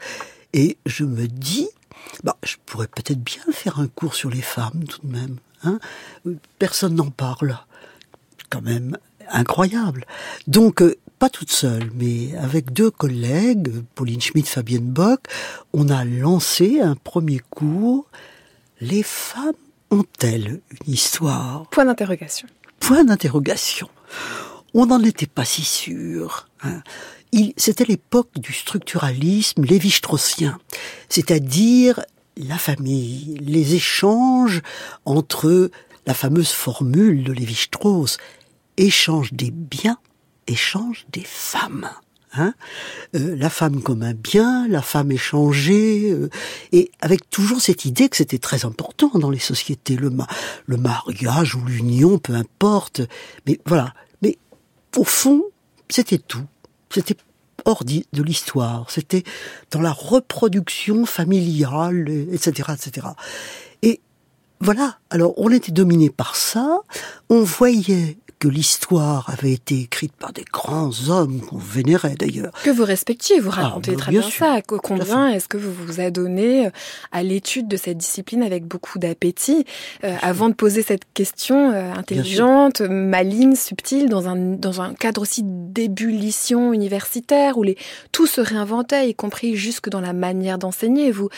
et 0.53 0.79
je 0.87 1.03
me 1.03 1.27
dis, 1.27 1.69
bah, 2.23 2.37
je 2.45 2.55
pourrais 2.65 2.87
peut-être 2.87 3.21
bien 3.21 3.43
faire 3.51 3.81
un 3.81 3.89
cours 3.89 4.15
sur 4.15 4.31
les 4.31 4.43
femmes 4.43 4.85
tout 4.89 5.01
de 5.03 5.13
même. 5.13 5.39
Hein 5.65 5.81
Personne 6.61 6.95
n'en 6.95 7.11
parle. 7.11 7.59
Quand 8.51 8.63
même 8.63 8.97
incroyable. 9.31 10.07
Donc, 10.47 10.81
euh, 10.81 10.95
pas 11.19 11.31
toute 11.31 11.51
seule, 11.51 11.91
mais 11.95 12.37
avec 12.37 12.73
deux 12.73 12.91
collègues, 12.91 13.71
Pauline 13.95 14.21
Schmidt, 14.21 14.49
Fabienne 14.49 14.91
Bock, 14.91 15.21
on 15.73 15.89
a 15.89 16.05
lancé 16.05 16.81
un 16.81 16.95
premier 16.95 17.41
cours. 17.51 18.07
Les 18.81 19.03
femmes 19.03 19.55
ont-elles 19.91 20.61
une 20.71 20.93
histoire? 20.93 21.67
Point 21.71 21.87
d'interrogation. 21.87 22.49
Point 22.81 23.05
d'interrogation. 23.05 23.89
On 24.75 24.87
n'en 24.87 25.03
était 25.03 25.27
pas 25.27 25.45
si 25.45 25.63
sûr. 25.63 26.49
Hein. 26.63 26.83
C'était 27.57 27.85
l'époque 27.85 28.31
du 28.37 28.53
structuralisme 28.53 29.65
lévi-straussien, 29.65 30.59
c'est-à-dire 31.09 32.01
la 32.37 32.59
famille, 32.59 33.39
les 33.41 33.75
échanges 33.75 34.63
entre 35.05 35.71
la 36.07 36.15
fameuse 36.15 36.51
formule 36.51 37.25
de 37.25 37.33
Lévi-Strauss, 37.33 38.19
échange 38.77 39.33
des 39.33 39.51
biens, 39.51 39.99
échange 40.47 41.07
des 41.13 41.25
femmes. 41.25 41.89
Hein 42.35 42.55
Euh, 43.15 43.35
la 43.37 43.49
femme 43.49 43.83
comme 43.83 44.03
un 44.03 44.13
bien, 44.13 44.69
la 44.69 44.83
femme 44.83 45.11
échangée, 45.11 46.11
euh, 46.11 46.29
et 46.73 46.91
avec 47.01 47.31
toujours 47.31 47.61
cette 47.61 47.85
idée 47.87 48.09
que 48.11 48.17
c'était 48.17 48.39
très 48.39 48.65
important 48.67 49.11
dans 49.15 49.31
les 49.31 49.39
sociétés, 49.39 49.97
le, 49.97 50.11
ma- 50.11 50.27
le 50.67 50.77
mariage 50.77 51.55
ou 51.55 51.65
l'union, 51.65 52.19
peu 52.19 52.35
importe. 52.35 53.01
Mais 53.47 53.59
voilà. 53.65 53.95
Mais 54.23 54.37
au 54.97 55.05
fond, 55.05 55.45
c'était 55.89 56.19
tout. 56.19 56.45
C'était 56.91 57.17
hors 57.65 57.85
de 57.85 58.23
l'histoire. 58.23 58.91
C'était 58.91 59.25
dans 59.71 59.81
la 59.81 59.93
reproduction 59.93 61.07
familiale, 61.07 62.09
etc., 62.33 62.73
etc. 62.75 63.07
Et 63.83 64.01
voilà. 64.61 64.99
Alors, 65.11 65.33
on 65.39 65.51
était 65.51 65.73
dominé 65.73 66.11
par 66.11 66.37
ça. 66.37 66.81
On 67.31 67.43
voyait 67.43 68.19
que 68.39 68.49
l'histoire 68.49 69.31
avait 69.31 69.53
été 69.53 69.81
écrite 69.81 70.13
par 70.13 70.33
des 70.33 70.45
grands 70.53 70.91
hommes 71.09 71.41
qu'on 71.41 71.57
vénérait 71.59 72.15
d'ailleurs. 72.19 72.53
Que 72.65 72.71
vous 72.71 72.85
respectiez, 72.85 73.41
vous 73.41 73.51
Ah, 73.57 73.63
racontez 73.69 73.97
très 73.97 74.11
bien 74.13 74.21
bien, 74.21 74.31
ça. 74.31 74.61
Co- 74.63 74.79
Combien 74.83 75.29
est-ce 75.31 75.49
que 75.49 75.57
vous 75.57 75.73
vous 75.73 76.01
adonnez 76.01 76.69
à 77.13 77.23
l'étude 77.23 77.67
de 77.69 77.77
cette 77.77 77.97
discipline 77.99 78.43
avec 78.43 78.67
beaucoup 78.67 78.99
d'appétit 78.99 79.65
euh, 80.05 80.15
avant 80.21 80.49
de 80.51 80.55
poser 80.55 80.83
cette 80.83 81.05
question 81.15 81.71
euh, 81.73 81.93
intelligente, 81.93 82.81
maligne, 82.83 83.55
subtile, 83.57 84.09
dans 84.09 84.29
un, 84.29 84.37
dans 84.37 84.81
un 84.83 84.93
cadre 84.95 85.23
aussi 85.23 85.43
d'ébullition 85.87 86.73
universitaire 86.73 87.57
où 87.59 87.63
les, 87.63 87.77
tout 88.13 88.27
se 88.27 88.41
réinventait, 88.41 89.09
y 89.09 89.15
compris 89.15 89.57
jusque 89.57 89.89
dans 89.89 90.01
la 90.01 90.13
manière 90.13 90.59
d'enseigner? 90.59 91.11
Vous, 91.11 91.29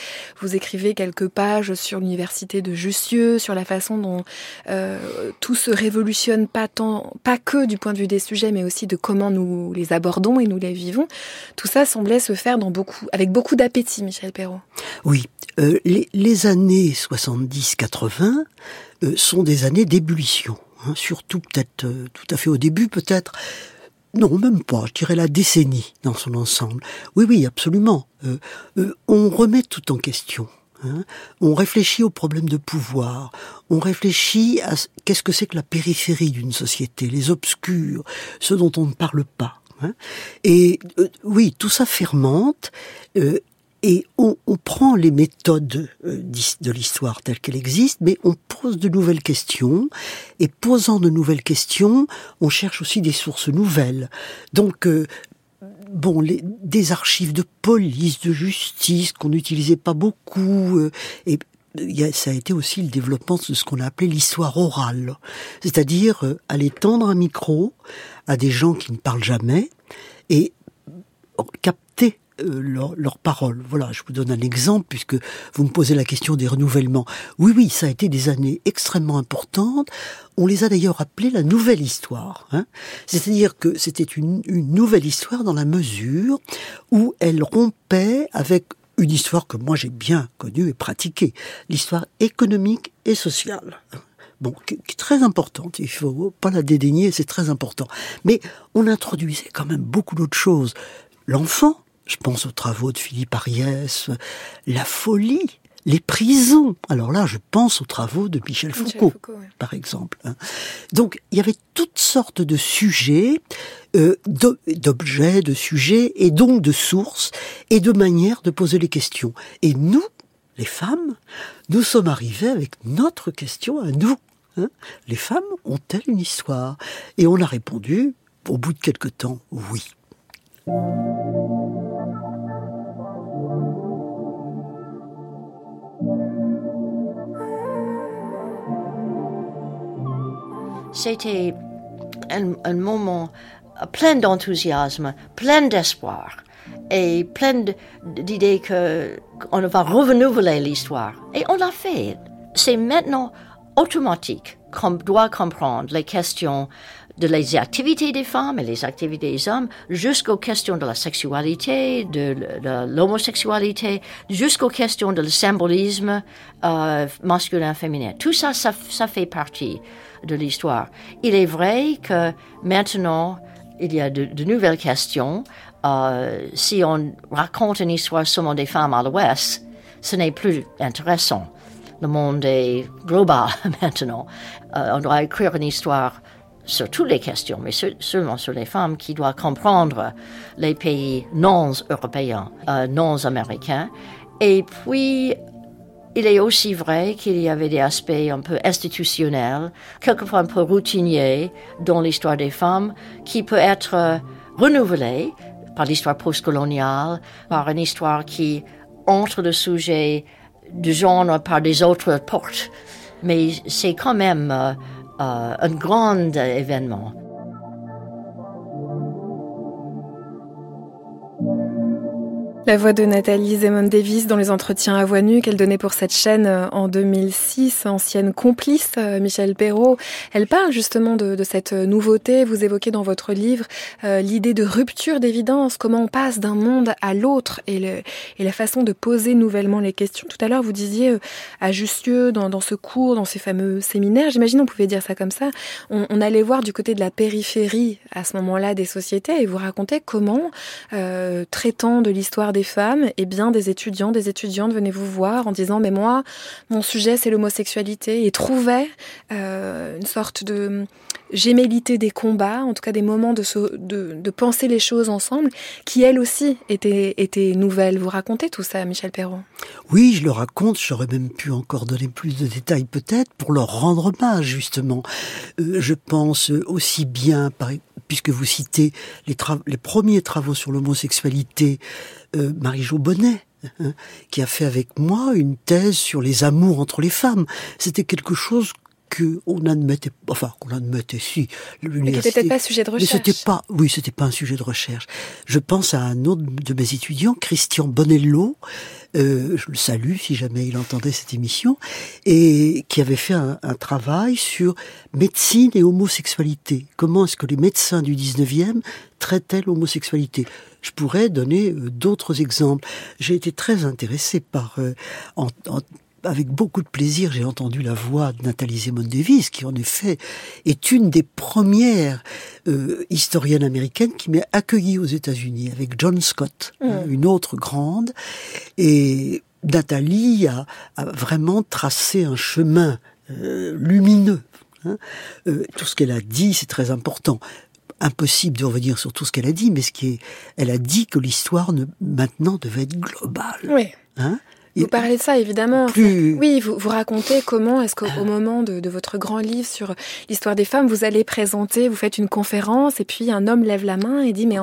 vous 0.41 0.57
écrivez 0.57 0.95
quelques 0.95 1.29
pages 1.29 1.75
sur 1.75 2.01
l'université 2.01 2.63
de 2.63 2.75
Jussieu, 2.75 3.39
sur 3.39 3.55
la 3.55 3.65
façon 3.65 3.99
dont 3.99 4.25
euh, 4.69 4.99
tout 5.41 5.55
se 5.55 5.71
révolutionne 5.71 6.49
pas 6.49 6.67
tant, 6.69 6.88
pas 7.23 7.39
que 7.39 7.67
du 7.67 7.79
point 7.79 7.93
de 7.93 7.99
vue 7.99 8.07
des 8.07 8.19
sujets, 8.19 8.53
mais 8.53 8.65
aussi 8.65 8.87
de 8.87 8.97
comment 8.97 9.31
nous 9.31 9.73
les 9.73 9.93
abordons 9.93 10.41
et 10.41 10.47
nous 10.47 10.59
les 10.59 10.73
vivons. 10.73 11.09
Tout 11.57 11.69
ça 11.69 11.85
semblait 11.85 12.21
se 12.21 12.35
faire 12.35 12.59
dans 12.59 12.71
beaucoup, 12.71 13.07
avec 13.13 13.31
beaucoup 13.31 13.57
d'appétit, 13.57 14.03
Michel 14.03 14.33
Perrault. 14.33 14.61
Oui, 15.05 15.27
euh, 15.59 15.79
les, 15.85 16.47
années 16.47 16.93
70-80 16.93 18.45
euh, 19.03 19.13
sont 19.17 19.43
des 19.43 19.65
années 19.65 19.85
d'ébullition. 19.85 20.57
hein, 20.87 20.93
surtout 20.95 21.41
peut-être 21.41 21.85
euh, 21.85 22.07
tout 22.13 22.27
à 22.31 22.37
fait 22.37 22.51
au 22.51 22.59
début, 22.59 22.89
peut-être. 22.89 23.33
Non, 24.15 24.39
même 24.39 24.63
pas. 24.63 24.85
Je 24.87 24.93
dirais 24.93 25.17
la 25.17 25.29
décennie 25.29 25.95
dans 26.03 26.15
son 26.15 26.35
ensemble. 26.35 26.83
Oui, 27.15 27.27
oui, 27.29 27.45
absolument. 27.45 28.09
On 29.07 29.29
remet 29.29 29.63
tout 29.63 29.93
en 29.93 29.99
question. 29.99 30.49
Hein. 30.85 31.05
On 31.41 31.55
réfléchit 31.55 32.03
aux 32.03 32.11
problèmes 32.11 32.49
de 32.49 32.57
pouvoir. 32.57 33.31
On 33.71 33.79
réfléchit 33.79 34.61
à 34.63 34.77
ce- 34.77 34.89
qu'est-ce 35.05 35.23
que 35.23 35.33
c'est 35.33 35.47
que 35.47 35.57
la 35.57 35.63
périphérie 35.63 36.31
d'une 36.31 36.53
société, 36.53 37.09
les 37.09 37.31
obscurs, 37.31 38.05
ceux 38.41 38.57
dont 38.57 38.73
on 38.77 38.87
ne 38.87 38.93
parle 38.95 39.25
pas. 39.25 39.61
hein. 39.83 39.95
Et 40.45 40.79
euh, 40.99 41.09
oui, 41.25 41.55
tout 41.59 41.69
ça 41.71 41.87
fermente. 41.87 42.71
euh, 43.17 43.39
et 43.85 44.05
on, 44.19 44.37
prend 44.65 44.97
les 44.97 45.13
méthodes 45.13 45.89
euh, 46.05 46.21
de 46.61 46.73
l'histoire 46.73 47.23
telle 47.23 47.39
qu'elle 47.39 47.55
existe, 47.55 47.99
mais 48.01 48.19
on 48.25 48.35
pose 48.49 48.77
de 48.77 48.89
nouvelles 48.89 49.23
questions. 49.23 49.89
Et 50.41 50.49
posant 50.49 50.99
de 50.99 51.09
nouvelles 51.09 51.45
questions, 51.45 52.09
on 52.41 52.49
cherche 52.49 52.83
aussi 52.83 53.01
des 53.01 53.13
sources 53.13 53.49
nouvelles. 53.49 54.11
Donc, 54.53 54.89
bon, 55.93 56.21
les, 56.21 56.43
des 56.63 56.93
archives 56.93 57.33
de 57.33 57.45
police, 57.63 58.21
de 58.21 58.33
justice 58.33 59.13
qu'on 59.13 59.31
n'utilisait 59.31 59.77
pas 59.77 59.95
beaucoup. 59.95 60.79
euh, 60.79 60.91
et 61.27 61.39
ça 62.13 62.31
a 62.31 62.35
été 62.35 62.53
aussi 62.53 62.83
le 62.83 62.89
développement 62.89 63.37
de 63.37 63.55
ce 63.55 63.65
qu'on 63.65 63.81
a 63.81 63.87
appelé 63.87 64.09
l'histoire 64.09 64.57
orale. 64.57 65.17
C'est-à-dire 65.63 66.25
euh, 66.25 66.41
aller 66.49 66.71
tendre 66.71 67.09
un 67.09 67.15
micro 67.15 67.73
à 68.27 68.37
des 68.37 68.51
gens 68.51 68.75
qui 68.75 68.93
ne 68.93 68.97
parlent 68.97 69.23
jamais 69.23 69.71
et 70.29 70.53
capter 71.63 71.88
euh, 72.41 72.61
leurs 72.61 72.95
leurs 72.97 73.19
paroles. 73.19 73.63
Voilà, 73.69 73.91
je 73.93 74.03
vous 74.07 74.13
donne 74.13 74.31
un 74.31 74.41
exemple 74.41 74.87
puisque 74.89 75.17
vous 75.55 75.65
me 75.65 75.69
posez 75.69 75.95
la 75.95 76.05
question 76.05 76.37
des 76.37 76.47
renouvellements. 76.47 77.05
Oui, 77.39 77.53
oui, 77.57 77.69
ça 77.69 77.87
a 77.87 77.91
été 77.91 78.09
des 78.09 78.29
années 78.29 78.61
extrêmement 78.65 79.19
importantes. 79.19 79.89
On 80.37 80.47
les 80.47 80.65
a 80.65 80.69
d'ailleurs 80.69 81.01
appelées 81.01 81.31
la 81.31 81.43
nouvelle 81.43 81.81
histoire. 81.81 82.49
Hein 82.53 82.67
C'est-à-dire 83.07 83.59
que 83.59 83.77
c'était 83.79 84.05
une, 84.05 84.43
une 84.47 84.73
nouvelle 84.73 85.07
histoire 85.07 85.45
dans 85.45 85.53
la 85.53 85.65
mesure 85.65 86.41
où 86.91 87.15
elle 87.21 87.43
rompait 87.43 88.29
avec 88.33 88.65
une 88.99 89.11
histoire 89.11 89.47
que 89.47 89.57
moi 89.57 89.77
j'ai 89.77 89.91
bien 89.91 90.29
connue 90.39 90.69
et 90.69 90.75
pratiquée, 90.75 91.33
l'histoire 91.69 92.07
économique 92.21 92.93
et 93.05 93.15
sociale. 93.15 93.81
Bon, 94.41 94.55
qui 94.67 94.75
est 94.75 94.99
très 94.99 95.23
importante, 95.23 95.81
il 95.81 95.89
faut 95.89 96.33
pas 96.41 96.51
la 96.51 96.63
dédaigner, 96.63 97.11
c'est 97.11 97.25
très 97.25 97.51
important. 97.51 97.89
Mais 98.25 98.41
on 98.75 98.87
introduisait 98.87 99.51
quand 99.53 99.67
même 99.67 99.81
beaucoup 99.81 100.15
d'autres 100.15 100.39
choses. 100.39 100.75
L'enfant, 101.27 101.81
je 102.09 102.17
pense 102.17 102.47
aux 102.47 102.51
travaux 102.51 102.91
de 102.91 102.99
Philippe 102.99 103.35
Ariès, 103.35 104.11
la 104.67 104.85
folie, 104.85 105.61
les 105.87 106.01
prisons. 106.01 106.75
Alors 106.89 107.13
là, 107.13 107.25
je 107.27 107.39
pense 107.51 107.81
aux 107.81 107.85
travaux 107.85 108.29
de 108.29 108.41
Michel 108.49 108.71
Michel 108.71 108.87
Foucault, 109.01 109.13
ouais. 109.29 109.49
par 109.59 109.73
exemple. 109.75 110.19
hein. 110.25 110.35
Donc, 110.93 111.21
il 111.31 111.39
y 111.39 111.41
avait 111.41 111.55
toutes 111.75 111.99
sortes 111.99 112.43
de 112.43 112.57
sujets, 112.57 113.41
euh, 113.95 114.17
d'o- 114.27 114.57
d'objets, 114.67 115.41
de 115.43 115.55
sujets, 115.55 116.13
et 116.17 116.31
donc 116.31 116.61
de 116.63 116.73
sources, 116.73 117.31
et 117.71 117.79
de 117.81 117.93
manières 117.93 118.43
de 118.43 118.51
poser 118.51 118.79
les 118.79 118.89
questions. 118.89 119.33
Et 119.63 119.75
nous, 119.75 120.05
les 120.59 120.65
femmes, 120.65 121.15
nous 121.69 121.83
sommes 121.83 122.09
arrivés 122.09 122.49
avec 122.49 122.73
notre 122.85 123.31
question 123.31 123.81
à 123.81 123.91
nous. 123.93 124.17
hein. 124.57 124.69
Les 125.07 125.17
femmes 125.17 125.45
ont-elles 125.65 126.03
une 126.09 126.19
histoire? 126.19 126.77
Et 127.19 127.27
on 127.27 127.41
a 127.41 127.47
répondu, 127.47 128.15
au 128.49 128.59
bout 128.59 128.73
de 128.73 128.79
quelque 128.81 129.09
temps, 129.09 129.39
oui. 129.53 129.85
C'était 140.93 141.55
un, 142.31 142.75
moment 142.75 143.31
plein 143.93 144.17
d'enthousiasme, 144.17 145.15
plein 145.37 145.69
d'espoir 145.69 146.39
et 146.91 147.25
plein 147.25 147.65
d'idées 148.05 148.61
qu'on 148.61 149.69
va 149.69 149.83
renouveler 149.83 150.61
l'histoire. 150.61 151.15
Et 151.35 151.45
on 151.49 151.57
l'a 151.57 151.71
fait. 151.71 152.17
C'est 152.55 152.77
maintenant 152.77 153.33
automatique 153.77 154.59
qu'on 154.73 154.93
doit 154.93 155.29
comprendre 155.29 155.93
les 155.93 156.05
questions 156.05 156.69
de 157.19 157.27
les 157.27 157.57
activités 157.57 158.13
des 158.13 158.25
femmes 158.25 158.59
et 158.59 158.65
les 158.65 158.85
activités 158.85 159.33
des 159.33 159.49
hommes 159.49 159.69
jusqu'aux 159.91 160.37
questions 160.37 160.77
de 160.77 160.87
la 160.87 160.95
sexualité, 160.95 162.05
de, 162.05 162.37
l'homosexualité, 162.87 164.01
jusqu'aux 164.31 164.69
questions 164.69 165.13
de 165.13 165.23
le 165.23 165.29
symbolisme 165.29 166.23
euh, 166.65 167.07
masculin-féminin. 167.23 168.13
Tout 168.19 168.33
ça, 168.33 168.55
ça, 168.55 168.73
ça 168.89 169.07
fait 169.07 169.27
partie 169.27 169.81
de 170.25 170.35
l'histoire. 170.35 170.89
Il 171.23 171.35
est 171.35 171.47
vrai 171.47 171.99
que 172.03 172.33
maintenant, 172.63 173.39
il 173.81 173.95
y 173.95 174.01
a 174.01 174.11
de, 174.11 174.25
de 174.25 174.45
nouvelles 174.45 174.79
questions. 174.79 175.45
Euh, 175.85 176.49
si 176.55 176.83
on 176.85 177.15
raconte 177.31 177.81
une 177.81 177.91
histoire 177.91 178.27
seulement 178.27 178.55
des 178.55 178.67
femmes 178.67 178.95
à 178.95 179.03
l'Ouest, 179.03 179.65
ce 180.01 180.17
n'est 180.17 180.33
plus 180.33 180.65
intéressant. 180.81 181.47
Le 182.01 182.09
monde 182.09 182.45
est 182.45 182.87
global 183.07 183.49
maintenant. 183.83 184.27
Euh, 184.77 184.93
on 184.95 185.01
doit 185.01 185.23
écrire 185.23 185.55
une 185.57 185.65
histoire 185.65 186.21
sur 186.69 186.91
toutes 186.91 187.09
les 187.09 187.19
questions, 187.19 187.59
mais 187.61 187.71
seulement 187.73 188.37
sur 188.37 188.53
les 188.53 188.67
femmes 188.67 188.97
qui 188.97 189.15
doivent 189.15 189.35
comprendre 189.35 190.13
les 190.59 190.75
pays 190.75 191.27
non 191.33 191.73
européens, 191.89 192.53
euh, 192.69 192.87
non 192.87 193.25
américains. 193.25 193.89
Et 194.41 194.63
puis, 194.63 195.35
il 196.15 196.27
est 196.27 196.39
aussi 196.39 196.75
vrai 196.75 197.15
qu'il 197.19 197.39
y 197.39 197.49
avait 197.49 197.71
des 197.71 197.81
aspects 197.81 198.11
un 198.11 198.41
peu 198.41 198.59
institutionnels, 198.65 199.73
quelquefois 200.01 200.41
un 200.41 200.45
peu 200.45 200.61
routiniers 200.61 201.51
dans 201.81 202.03
l'histoire 202.03 202.37
des 202.37 202.51
femmes, 202.51 202.95
qui 203.25 203.43
peut 203.43 203.57
être 203.57 203.95
euh, 203.95 204.19
renouvelés 204.59 205.33
par 205.75 205.87
l'histoire 205.87 206.19
postcoloniale, 206.19 207.21
par 207.49 207.69
une 207.71 207.79
histoire 207.79 208.27
qui 208.27 208.63
entre 209.07 209.41
le 209.41 209.53
sujet 209.53 210.27
du 210.71 210.93
genre 210.93 211.43
par 211.43 211.63
des 211.63 211.83
autres 211.83 212.19
portes. 212.19 212.71
Mais 213.23 213.53
c'est 213.67 213.95
quand 213.95 214.15
même 214.15 214.51
euh, 214.51 214.75
un 215.19 215.69
grand 215.71 216.37
événement. 216.37 217.13
La 222.69 222.77
voix 222.77 222.93
de 222.93 223.07
Nathalie 223.07 223.57
Zemon 223.57 223.85
Davis 223.85 224.27
dans 224.27 224.37
les 224.37 224.51
entretiens 224.51 224.95
à 224.95 225.07
voix 225.07 225.23
nue 225.23 225.41
qu'elle 225.41 225.57
donnait 225.57 225.79
pour 225.79 225.95
cette 225.95 226.13
chaîne 226.13 226.45
euh, 226.45 226.69
en 226.69 226.87
2006, 226.87 227.87
ancienne 227.87 228.35
complice 228.35 228.91
euh, 228.99 229.21
Michel 229.21 229.55
Perrault. 229.55 229.97
Elle 230.35 230.47
parle 230.47 230.71
justement 230.71 231.17
de, 231.17 231.35
de, 231.35 231.45
cette 231.45 231.73
nouveauté. 231.73 232.45
Vous 232.45 232.65
évoquez 232.65 232.91
dans 232.91 233.01
votre 233.01 233.33
livre 233.33 233.65
euh, 234.05 234.21
l'idée 234.21 234.53
de 234.53 234.65
rupture 234.65 235.19
d'évidence, 235.19 235.79
comment 235.79 236.03
on 236.03 236.09
passe 236.09 236.41
d'un 236.41 236.55
monde 236.55 236.93
à 237.01 237.15
l'autre 237.15 237.63
et, 237.67 237.79
le, 237.79 238.03
et, 238.39 238.45
la 238.45 238.53
façon 238.53 238.83
de 238.83 238.93
poser 238.93 239.33
nouvellement 239.33 239.81
les 239.81 239.95
questions. 239.95 240.27
Tout 240.29 240.45
à 240.45 240.49
l'heure, 240.49 240.63
vous 240.63 240.73
disiez 240.73 241.17
à 241.63 241.73
Justieu, 241.73 242.33
dans, 242.33 242.51
dans, 242.51 242.61
ce 242.61 242.75
cours, 242.75 243.15
dans 243.15 243.25
ces 243.25 243.39
fameux 243.39 243.81
séminaires, 243.81 244.29
j'imagine 244.29 244.61
on 244.61 244.67
pouvait 244.67 244.87
dire 244.87 245.03
ça 245.03 245.15
comme 245.15 245.31
ça, 245.31 245.49
on, 245.89 246.07
on, 246.11 246.21
allait 246.21 246.43
voir 246.43 246.63
du 246.63 246.75
côté 246.75 246.95
de 246.95 247.01
la 247.01 247.11
périphérie 247.11 247.99
à 248.15 248.25
ce 248.25 248.37
moment-là 248.37 248.75
des 248.75 248.85
sociétés 248.85 249.41
et 249.41 249.47
vous 249.47 249.57
racontez 249.57 250.03
comment, 250.05 250.51
euh, 250.93 251.47
traitant 251.51 252.03
de 252.03 252.11
l'histoire 252.11 252.53
des 252.53 252.58
femmes, 252.63 253.05
et 253.05 253.15
eh 253.19 253.27
bien 253.27 253.51
des 253.51 253.71
étudiants, 253.71 254.13
des 254.13 254.29
étudiantes 254.29 254.73
venaient 254.73 254.91
vous 254.91 255.07
voir 255.07 255.47
en 255.47 255.53
disant 255.53 255.81
mais 255.81 255.91
moi 255.91 256.23
mon 256.71 256.83
sujet 256.83 257.17
c'est 257.17 257.31
l'homosexualité 257.31 258.27
et 258.27 258.31
trouvaient 258.31 258.89
euh, 259.33 259.97
une 259.97 260.07
sorte 260.07 260.45
de 260.45 260.87
gémellité 261.33 261.99
des 261.99 262.11
combats, 262.11 262.63
en 262.63 262.75
tout 262.75 262.81
cas 262.81 262.93
des 262.93 263.03
moments 263.03 263.35
de, 263.35 263.43
de, 263.77 264.15
de, 264.15 264.31
penser 264.31 264.69
les 264.69 264.79
choses 264.79 265.09
ensemble, 265.09 265.51
qui 265.85 266.03
elles 266.03 266.19
aussi 266.19 266.57
étaient, 266.69 267.15
étaient 267.17 267.53
nouvelles. 267.55 267.99
Vous 267.99 268.09
racontez 268.09 268.49
tout 268.51 268.63
ça, 268.63 268.85
Michel 268.85 269.11
Perron 269.11 269.43
Oui, 269.91 270.15
je 270.15 270.25
le 270.25 270.31
raconte. 270.31 270.79
J'aurais 270.79 271.07
même 271.07 271.31
pu 271.31 271.51
encore 271.51 271.85
donner 271.87 272.09
plus 272.09 272.37
de 272.37 272.47
détails 272.47 272.85
peut-être 272.85 273.33
pour 273.35 273.53
leur 273.53 273.81
rendre 273.81 274.07
hommage 274.07 274.47
justement. 274.47 275.03
Euh, 275.61 275.81
je 275.81 275.95
pense 275.95 276.51
aussi 276.67 277.05
bien, 277.05 277.51
par, 277.51 277.71
puisque 278.09 278.31
vous 278.31 278.45
citez 278.45 278.93
les, 279.27 279.37
premiers 279.77 280.23
travaux 280.23 280.55
sur 280.55 280.73
l'homosexualité 280.73 281.79
euh, 282.37 282.53
Marie-Jo 282.61 282.99
Bonnet, 282.99 283.45
hein, 283.81 283.93
qui 284.31 284.43
a 284.43 284.47
fait 284.47 284.65
avec 284.65 284.99
moi 284.99 285.35
une 285.35 285.57
thèse 285.57 285.97
sur 285.97 286.21
les 286.21 286.45
amours 286.45 286.81
entre 286.81 287.01
les 287.01 287.11
femmes. 287.11 287.47
C'était 287.79 288.05
quelque 288.05 288.35
chose 288.35 288.73
que 289.09 289.41
on 289.47 289.67
admettait, 289.67 290.11
enfin 290.29 290.53
qu'on 290.61 290.71
admettait 290.71 291.19
si 291.19 291.49
l'université. 291.83 292.31
C'était 292.31 292.41
peut-être 292.41 292.49
pas 292.49 292.59
sujet 292.59 292.85
de 292.85 292.91
recherche. 292.91 293.13
Mais 293.13 293.19
c'était 293.19 293.45
pas, 293.45 293.65
oui, 293.69 293.89
c'était 293.89 294.11
pas 294.11 294.25
un 294.25 294.31
sujet 294.31 294.57
de 294.57 294.63
recherche. 294.63 295.07
Je 295.47 295.59
pense 295.59 295.95
à 295.95 296.01
un 296.01 296.25
autre 296.25 296.43
de 296.43 296.75
mes 296.75 296.95
étudiants, 296.95 297.35
Christian 297.35 297.87
Bonello, 297.87 298.57
euh, 299.17 299.57
je 299.57 299.65
le 299.69 299.77
salue 299.77 300.17
si 300.17 300.35
jamais 300.35 300.67
il 300.67 300.77
entendait 300.77 301.13
cette 301.13 301.35
émission, 301.35 301.79
et 302.27 302.85
qui 302.89 303.01
avait 303.01 303.17
fait 303.17 303.35
un, 303.35 303.59
un 303.63 303.75
travail 303.75 304.37
sur 304.37 304.75
médecine 305.15 305.71
et 305.75 305.83
homosexualité. 305.83 306.87
Comment 306.97 307.25
est-ce 307.25 307.37
que 307.37 307.47
les 307.47 307.57
médecins 307.57 308.03
du 308.03 308.15
19e 308.15 308.83
traitaient 309.19 309.63
l'homosexualité? 309.63 310.47
Je 310.83 310.91
pourrais 310.93 311.29
donner 311.29 311.71
euh, 311.71 311.91
d'autres 311.91 312.41
exemples. 312.41 312.87
J'ai 313.19 313.35
été 313.35 313.53
très 313.53 313.85
intéressé 313.85 314.41
par 314.41 314.75
euh, 314.79 314.95
en, 315.37 315.49
en 315.67 315.81
avec 316.25 316.49
beaucoup 316.49 316.83
de 316.83 316.89
plaisir, 316.89 317.33
j'ai 317.33 317.45
entendu 317.45 317.83
la 317.83 317.95
voix 317.95 318.33
de 318.33 318.43
Nathalie 318.43 318.79
Zemon 318.79 319.03
Davis, 319.03 319.51
qui 319.51 319.65
en 319.65 319.75
effet 319.75 320.19
est 320.65 320.91
une 320.91 321.11
des 321.11 321.23
premières 321.23 322.23
euh, 322.67 323.05
historiennes 323.11 323.65
américaines 323.65 324.15
qui 324.15 324.31
m'est 324.31 324.47
accueillie 324.53 324.99
aux 324.99 325.05
États-Unis 325.05 325.71
avec 325.71 325.99
John 325.99 326.21
Scott, 326.21 326.73
mmh. 326.81 326.87
hein, 326.87 327.03
une 327.07 327.27
autre 327.27 327.57
grande. 327.57 328.13
Et 328.77 329.43
Nathalie 329.65 330.47
a, 330.47 330.67
a 330.97 331.05
vraiment 331.05 331.63
tracé 331.63 332.25
un 332.25 332.37
chemin 332.37 332.99
euh, 333.31 333.77
lumineux. 333.79 334.41
Hein. 334.85 334.99
Euh, 335.47 335.65
tout 335.77 335.85
ce 335.85 335.95
qu'elle 335.95 336.13
a 336.13 336.21
dit, 336.21 336.55
c'est 336.55 336.67
très 336.67 336.91
important 336.91 337.41
impossible 338.01 338.57
de 338.57 338.65
revenir 338.65 338.99
sur 338.99 339.13
tout 339.13 339.25
ce 339.25 339.33
qu'elle 339.33 339.47
a 339.47 339.53
dit, 339.53 339.71
mais 339.71 339.83
ce 339.83 339.93
qui 339.93 340.09
est, 340.09 340.19
elle 340.57 340.71
a 340.71 340.79
dit 340.79 341.07
que 341.07 341.19
l'histoire 341.19 341.73
maintenant 342.01 342.57
devait 342.61 342.83
être 342.83 342.99
globale. 342.99 343.61
Oui. 343.65 343.89
Hein 344.17 344.39
vous 344.77 344.87
parlez 344.87 345.17
de 345.17 345.23
ça, 345.23 345.39
évidemment. 345.39 345.87
Oui, 345.97 346.61
vous, 346.61 346.77
vous 346.77 346.89
racontez 346.89 347.43
comment 347.45 347.83
est-ce 347.83 347.95
qu'au 347.95 348.25
moment 348.25 348.63
de, 348.63 348.81
de, 348.81 348.91
votre 348.91 349.19
grand 349.19 349.39
livre 349.39 349.67
sur 349.67 349.95
l'histoire 350.29 350.55
des 350.55 350.65
femmes, 350.65 350.87
vous 350.87 351.05
allez 351.05 351.25
présenter, 351.25 351.89
vous 351.89 351.97
faites 351.97 352.19
une 352.19 352.29
conférence, 352.29 353.01
et 353.01 353.05
puis 353.05 353.31
un 353.31 353.47
homme 353.47 353.65
lève 353.65 353.85
la 353.85 353.97
main 353.97 354.23
et 354.23 354.33
dit, 354.33 354.47
mais 354.47 354.59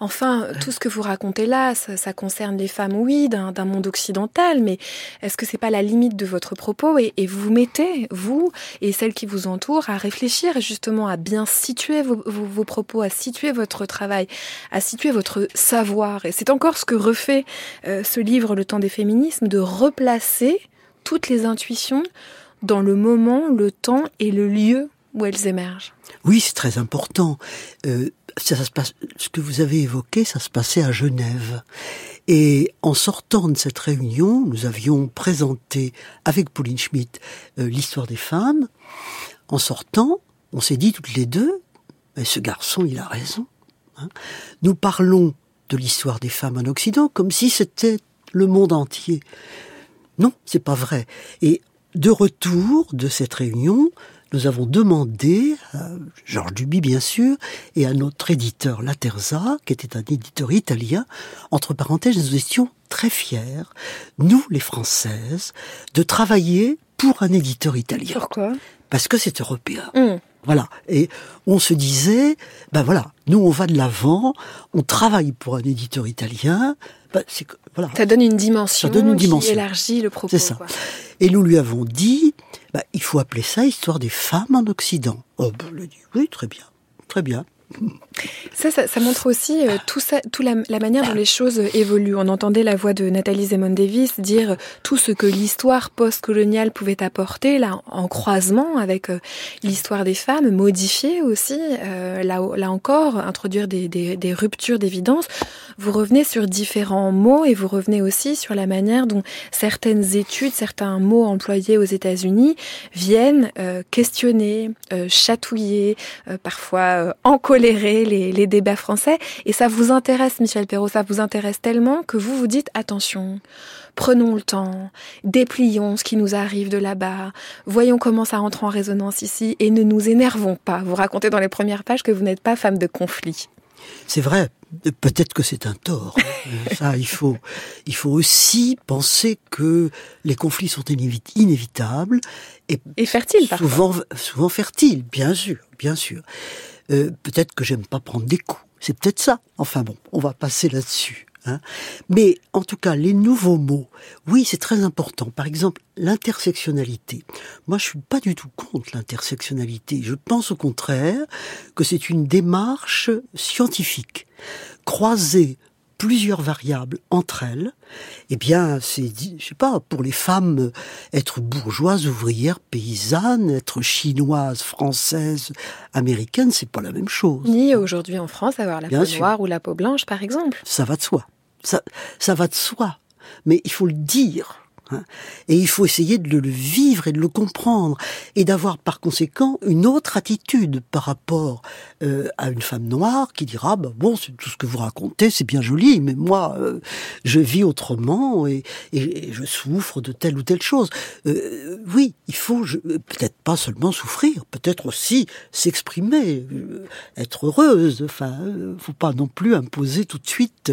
enfin, 0.00 0.48
tout 0.60 0.70
ce 0.70 0.78
que 0.78 0.88
vous 0.88 1.02
racontez 1.02 1.46
là, 1.46 1.74
ça, 1.74 1.96
ça 1.96 2.12
concerne 2.12 2.56
les 2.56 2.68
femmes, 2.68 2.94
oui, 2.94 3.28
d'un 3.28 3.64
monde 3.64 3.86
occidental, 3.86 4.62
mais 4.62 4.78
est-ce 5.22 5.36
que 5.36 5.46
c'est 5.46 5.58
pas 5.58 5.70
la 5.70 5.82
limite 5.82 6.16
de 6.16 6.26
votre 6.26 6.54
propos 6.54 6.98
et, 6.98 7.12
et, 7.16 7.26
vous 7.26 7.40
vous 7.40 7.52
mettez, 7.52 8.06
vous 8.10 8.52
et 8.80 8.92
celles 8.92 9.14
qui 9.14 9.26
vous 9.26 9.46
entourent, 9.46 9.90
à 9.90 9.96
réfléchir 9.96 10.60
justement 10.60 11.08
à 11.08 11.16
bien 11.16 11.46
situer 11.46 12.02
vos, 12.02 12.22
vos, 12.26 12.44
vos 12.44 12.64
propos, 12.64 13.02
à 13.02 13.08
situer 13.08 13.52
votre 13.52 13.86
travail, 13.86 14.26
à 14.70 14.80
situer 14.80 15.10
votre 15.10 15.48
savoir? 15.54 16.24
Et 16.24 16.32
c'est 16.32 16.50
encore 16.50 16.78
ce 16.78 16.84
que 16.84 16.94
refait 16.94 17.44
euh, 17.86 18.02
ce 18.04 18.20
livre, 18.20 18.54
Le 18.54 18.64
temps 18.64 18.78
des 18.78 18.88
féminismes, 18.88 19.48
de 19.54 19.58
replacer 19.60 20.60
toutes 21.04 21.28
les 21.28 21.44
intuitions 21.44 22.02
dans 22.62 22.80
le 22.80 22.96
moment, 22.96 23.46
le 23.48 23.70
temps 23.70 24.02
et 24.18 24.32
le 24.32 24.48
lieu 24.48 24.90
où 25.12 25.24
elles 25.24 25.46
émergent. 25.46 25.94
Oui, 26.24 26.40
c'est 26.40 26.54
très 26.54 26.76
important. 26.76 27.38
Euh, 27.86 28.10
ce 28.36 29.28
que 29.28 29.40
vous 29.40 29.60
avez 29.60 29.82
évoqué, 29.82 30.24
ça 30.24 30.40
se 30.40 30.50
passait 30.50 30.82
à 30.82 30.90
Genève. 30.90 31.62
Et 32.26 32.74
en 32.82 32.94
sortant 32.94 33.48
de 33.48 33.56
cette 33.56 33.78
réunion, 33.78 34.44
nous 34.44 34.66
avions 34.66 35.06
présenté 35.06 35.92
avec 36.24 36.50
Pauline 36.50 36.78
Schmitt 36.78 37.20
euh, 37.60 37.68
l'histoire 37.68 38.08
des 38.08 38.16
femmes. 38.16 38.66
En 39.46 39.58
sortant, 39.58 40.18
on 40.52 40.60
s'est 40.60 40.78
dit 40.78 40.92
toutes 40.92 41.14
les 41.14 41.26
deux, 41.26 41.62
mais 42.16 42.24
ce 42.24 42.40
garçon, 42.40 42.84
il 42.84 42.98
a 42.98 43.06
raison. 43.06 43.46
Hein. 43.98 44.08
Nous 44.62 44.74
parlons 44.74 45.32
de 45.68 45.76
l'histoire 45.76 46.18
des 46.18 46.28
femmes 46.28 46.58
en 46.58 46.68
Occident 46.68 47.08
comme 47.08 47.30
si 47.30 47.50
c'était 47.50 47.98
le 48.34 48.46
monde 48.46 48.72
entier. 48.72 49.20
Non, 50.18 50.32
c'est 50.44 50.62
pas 50.62 50.74
vrai. 50.74 51.06
Et 51.40 51.62
de 51.94 52.10
retour 52.10 52.86
de 52.92 53.08
cette 53.08 53.34
réunion, 53.34 53.90
nous 54.32 54.46
avons 54.46 54.66
demandé 54.66 55.56
à 55.72 55.90
Georges 56.24 56.54
Duby, 56.54 56.80
bien 56.80 57.00
sûr, 57.00 57.36
et 57.76 57.86
à 57.86 57.94
notre 57.94 58.30
éditeur 58.30 58.82
Laterza, 58.82 59.58
qui 59.64 59.72
était 59.72 59.96
un 59.96 60.00
éditeur 60.00 60.50
italien, 60.50 61.06
entre 61.52 61.72
parenthèses, 61.72 62.16
nous 62.16 62.34
étions 62.34 62.68
très 62.88 63.10
fiers, 63.10 63.62
nous 64.18 64.44
les 64.50 64.60
Françaises, 64.60 65.52
de 65.94 66.02
travailler 66.02 66.78
pour 66.96 67.22
un 67.22 67.32
éditeur 67.32 67.76
italien. 67.76 68.14
Pourquoi? 68.14 68.52
Parce 68.90 69.08
que 69.08 69.18
c'est 69.18 69.40
européen. 69.40 69.90
Mmh. 69.94 70.16
Voilà. 70.44 70.68
Et 70.88 71.08
on 71.46 71.58
se 71.58 71.74
disait, 71.74 72.36
ben 72.72 72.82
voilà, 72.82 73.12
nous 73.26 73.38
on 73.38 73.50
va 73.50 73.66
de 73.66 73.76
l'avant, 73.76 74.34
on 74.72 74.82
travaille 74.82 75.32
pour 75.32 75.56
un 75.56 75.60
éditeur 75.60 76.06
italien. 76.06 76.76
Ben 77.12 77.22
voilà. 77.74 77.90
Ça 77.96 78.06
donne 78.06 78.22
une 78.22 78.36
dimension. 78.36 78.88
Ça 78.88 78.92
donne 78.92 79.08
une 79.08 79.16
dimension. 79.16 79.52
Qui 79.52 79.52
élargit 79.52 80.00
le 80.00 80.10
propos. 80.10 80.28
C'est 80.28 80.38
ça. 80.38 80.58
Et 81.20 81.30
nous 81.30 81.42
lui 81.42 81.58
avons 81.58 81.84
dit, 81.84 82.34
ben, 82.72 82.82
il 82.92 83.02
faut 83.02 83.18
appeler 83.18 83.42
ça 83.42 83.64
histoire 83.64 83.98
des 83.98 84.08
femmes 84.08 84.54
en 84.54 84.64
Occident. 84.66 85.22
Oh, 85.38 85.52
ben, 85.58 85.66
elle 85.70 85.84
a 85.84 85.86
dit, 85.86 85.98
oui, 86.14 86.28
très 86.28 86.46
bien, 86.46 86.64
très 87.08 87.22
bien. 87.22 87.44
Ça, 88.52 88.70
ça, 88.70 89.00
montre 89.00 89.26
aussi 89.26 89.66
euh, 89.66 89.76
tout 89.86 90.42
la, 90.42 90.78
manière 90.78 91.04
dont 91.04 91.14
les 91.14 91.24
choses 91.24 91.58
évoluent. 91.74 92.14
On 92.14 92.28
entendait 92.28 92.62
la 92.62 92.76
voix 92.76 92.94
de 92.94 93.10
Nathalie 93.10 93.46
Zemon 93.46 93.70
Davis 93.70 94.20
dire 94.20 94.56
tout 94.82 94.96
ce 94.96 95.10
que 95.12 95.26
l'histoire 95.26 95.90
post-coloniale 95.90 96.70
pouvait 96.70 97.02
apporter, 97.02 97.58
là, 97.58 97.80
en 97.86 98.06
croisement 98.06 98.78
avec 98.78 99.10
euh, 99.10 99.18
l'histoire 99.62 100.04
des 100.04 100.14
femmes, 100.14 100.50
modifier 100.50 101.20
aussi, 101.22 101.58
euh, 101.60 102.22
là, 102.22 102.70
encore, 102.70 103.18
introduire 103.18 103.66
des, 103.66 104.34
ruptures 104.34 104.78
d'évidence. 104.78 105.26
Vous 105.76 105.92
revenez 105.92 106.24
sur 106.24 106.46
différents 106.46 107.12
mots 107.12 107.44
et 107.44 107.54
vous 107.54 107.68
revenez 107.68 108.00
aussi 108.00 108.36
sur 108.36 108.54
la 108.54 108.66
manière 108.66 109.06
dont 109.06 109.22
certaines 109.50 110.16
études, 110.16 110.52
certains 110.52 110.98
mots 111.00 111.24
employés 111.24 111.76
aux 111.78 111.84
États-Unis 111.84 112.56
viennent 112.92 113.50
questionner, 113.90 114.70
chatouiller, 115.08 115.96
parfois 116.42 117.16
les, 117.72 118.32
les 118.32 118.46
débats 118.46 118.76
français. 118.76 119.18
Et 119.46 119.52
ça 119.52 119.68
vous 119.68 119.90
intéresse, 119.90 120.40
Michel 120.40 120.66
Perrault, 120.66 120.88
ça 120.88 121.02
vous 121.02 121.20
intéresse 121.20 121.60
tellement 121.60 122.02
que 122.02 122.16
vous 122.16 122.36
vous 122.36 122.46
dites 122.46 122.68
attention, 122.74 123.40
prenons 123.94 124.34
le 124.34 124.42
temps, 124.42 124.90
déplions 125.22 125.96
ce 125.96 126.04
qui 126.04 126.16
nous 126.16 126.34
arrive 126.34 126.68
de 126.68 126.78
là-bas, 126.78 127.32
voyons 127.66 127.98
comment 127.98 128.24
ça 128.24 128.40
entre 128.40 128.64
en 128.64 128.68
résonance 128.68 129.22
ici 129.22 129.56
et 129.60 129.70
ne 129.70 129.82
nous 129.82 130.08
énervons 130.08 130.56
pas. 130.56 130.82
Vous 130.84 130.94
racontez 130.94 131.30
dans 131.30 131.40
les 131.40 131.48
premières 131.48 131.84
pages 131.84 132.02
que 132.02 132.12
vous 132.12 132.22
n'êtes 132.22 132.40
pas 132.40 132.56
femme 132.56 132.78
de 132.78 132.86
conflit. 132.86 133.48
C'est 134.06 134.20
vrai, 134.20 134.48
peut-être 135.00 135.34
que 135.34 135.42
c'est 135.42 135.66
un 135.66 135.74
tort. 135.74 136.16
Ça, 136.76 136.96
il 136.96 137.06
faut, 137.06 137.36
il 137.86 137.94
faut 137.94 138.10
aussi 138.10 138.78
penser 138.86 139.38
que 139.50 139.90
les 140.24 140.34
conflits 140.34 140.68
sont 140.68 140.84
inévitables 141.36 142.20
et, 142.68 142.78
et 142.96 143.06
fertiles, 143.06 143.48
souvent, 143.56 143.92
souvent 144.16 144.48
fertiles, 144.48 145.04
bien 145.10 145.34
sûr, 145.34 145.56
bien 145.78 145.94
sûr. 145.94 146.22
Euh, 146.90 147.10
peut-être 147.22 147.54
que 147.54 147.64
j'aime 147.64 147.86
pas 147.86 148.00
prendre 148.00 148.26
des 148.26 148.38
coups. 148.38 148.62
C'est 148.80 148.98
peut-être 148.98 149.20
ça. 149.20 149.40
Enfin 149.56 149.82
bon, 149.82 149.96
on 150.12 150.18
va 150.18 150.34
passer 150.34 150.68
là-dessus. 150.68 151.26
Hein. 151.46 151.60
Mais 152.08 152.38
en 152.52 152.62
tout 152.62 152.76
cas, 152.76 152.96
les 152.96 153.12
nouveaux 153.12 153.56
mots, 153.56 153.88
oui, 154.26 154.44
c'est 154.44 154.58
très 154.58 154.82
important. 154.82 155.30
Par 155.30 155.46
exemple, 155.46 155.82
l'intersectionnalité. 155.96 157.24
Moi, 157.66 157.78
je 157.78 157.84
suis 157.84 157.98
pas 157.98 158.20
du 158.20 158.34
tout 158.34 158.48
contre 158.56 158.90
l'intersectionnalité. 158.94 160.00
Je 160.02 160.14
pense 160.14 160.50
au 160.50 160.56
contraire 160.56 161.24
que 161.74 161.84
c'est 161.84 162.08
une 162.08 162.26
démarche 162.26 163.10
scientifique. 163.34 164.26
Croiser 164.84 165.58
plusieurs 166.04 166.42
variables 166.42 166.98
entre 167.10 167.44
elles, 167.44 167.72
eh 168.28 168.36
bien, 168.36 168.78
c'est, 168.78 169.10
je 169.38 169.42
sais 169.42 169.54
pas, 169.54 169.80
pour 169.80 170.02
les 170.02 170.12
femmes, 170.12 170.70
être 171.14 171.40
bourgeoise, 171.40 172.06
ouvrière, 172.06 172.60
paysanne, 172.60 173.48
être 173.48 173.80
chinoise, 173.80 174.60
française, 174.60 175.52
américaine, 175.94 176.50
c'est 176.50 176.68
pas 176.68 176.82
la 176.82 176.92
même 176.92 177.08
chose. 177.08 177.48
Ni 177.48 177.74
aujourd'hui 177.74 178.18
en 178.18 178.26
France 178.26 178.60
avoir 178.60 178.82
la 178.82 178.90
peau 178.90 179.16
noire 179.16 179.40
ou 179.40 179.46
la 179.46 179.60
peau 179.60 179.74
blanche, 179.74 180.04
par 180.04 180.22
exemple. 180.22 180.60
Ça 180.62 180.84
va 180.84 180.96
de 180.96 181.00
soi. 181.00 181.26
Ça, 181.62 181.80
ça 182.18 182.34
va 182.34 182.48
de 182.48 182.54
soi. 182.54 182.98
Mais 183.46 183.62
il 183.64 183.72
faut 183.72 183.86
le 183.86 183.94
dire. 183.94 184.63
Hein. 184.90 185.02
Et 185.48 185.56
il 185.56 185.68
faut 185.68 185.84
essayer 185.86 186.18
de 186.18 186.38
le 186.38 186.48
vivre 186.48 187.08
et 187.08 187.12
de 187.12 187.20
le 187.20 187.28
comprendre 187.28 187.96
et 188.36 188.44
d'avoir 188.44 188.76
par 188.76 189.00
conséquent 189.00 189.58
une 189.66 189.86
autre 189.86 190.16
attitude 190.16 190.82
par 190.90 191.04
rapport 191.04 191.62
euh, 192.02 192.28
à 192.36 192.50
une 192.50 192.60
femme 192.60 192.84
noire 192.84 193.32
qui 193.32 193.46
dira 193.46 193.76
bah 193.76 193.92
bon 193.96 194.16
c'est 194.16 194.36
tout 194.36 194.50
ce 194.50 194.56
que 194.56 194.66
vous 194.66 194.78
racontez 194.78 195.30
c'est 195.30 195.44
bien 195.44 195.62
joli 195.62 196.00
mais 196.00 196.14
moi 196.14 196.56
euh, 196.58 196.80
je 197.24 197.40
vis 197.40 197.64
autrement 197.64 198.46
et, 198.46 198.62
et, 198.92 199.32
je 199.32 199.44
souffre 199.44 200.00
de 200.00 200.12
telle 200.12 200.36
ou 200.36 200.42
telle 200.42 200.62
chose. 200.62 200.90
Euh, 201.26 201.78
oui 201.94 202.14
il 202.28 202.34
faut 202.34 202.64
peut-être 202.82 203.36
pas 203.42 203.56
seulement 203.56 203.92
souffrir 203.92 204.44
peut-être 204.46 204.86
aussi 204.86 205.26
s'exprimer 205.50 206.46
être 207.16 207.46
heureuse 207.46 208.02
enfin 208.04 208.36
faut 208.78 208.92
pas 208.92 209.12
non 209.12 209.28
plus 209.28 209.54
imposer 209.54 210.04
tout 210.04 210.18
de 210.18 210.28
suite 210.28 210.72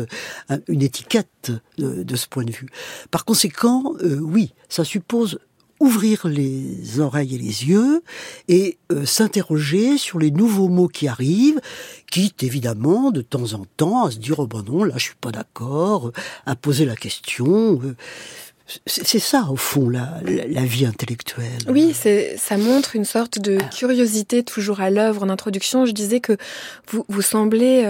une 0.68 0.82
étiquette 0.82 1.52
de, 1.78 2.04
de 2.04 2.16
ce 2.16 2.28
point 2.28 2.44
de 2.44 2.52
vue. 2.52 2.68
Par 3.10 3.26
conséquent 3.26 3.94
euh, 4.04 4.20
oui, 4.22 4.54
ça 4.70 4.84
suppose 4.84 5.40
ouvrir 5.82 6.28
les 6.28 7.00
oreilles 7.00 7.36
et 7.36 7.40
les 7.40 7.66
yeux 7.66 8.04
et 8.48 8.78
euh, 8.92 9.04
s'interroger 9.04 9.98
sur 9.98 10.20
les 10.20 10.30
nouveaux 10.30 10.68
mots 10.68 10.88
qui 10.88 11.08
arrivent, 11.08 11.60
quitte 12.10 12.44
évidemment 12.44 13.10
de 13.10 13.22
temps 13.22 13.54
en 13.54 13.66
temps 13.78 14.06
à 14.06 14.12
se 14.12 14.18
dire 14.18 14.38
oh 14.38 14.48
ben 14.48 14.64
non 14.64 14.84
là 14.84 14.94
je 14.98 15.06
suis 15.06 15.16
pas 15.20 15.32
d'accord, 15.32 16.12
à 16.46 16.56
poser 16.56 16.86
la 16.86 16.96
question. 16.96 17.82
Euh, 17.84 17.96
c'est 18.86 19.20
ça, 19.20 19.48
au 19.50 19.58
fond, 19.58 19.90
la, 19.90 20.22
la, 20.24 20.64
vie 20.64 20.86
intellectuelle. 20.86 21.60
Oui, 21.68 21.94
ça 22.38 22.58
montre 22.58 22.96
une 22.96 23.04
sorte 23.04 23.38
de 23.38 23.58
curiosité 23.78 24.44
toujours 24.44 24.80
à 24.80 24.90
l'œuvre. 24.90 25.24
En 25.24 25.30
introduction, 25.30 25.86
je 25.86 25.92
disais 25.92 26.22
que 26.22 26.38
vous, 26.90 27.04
vous 27.10 27.22
semblez 27.22 27.84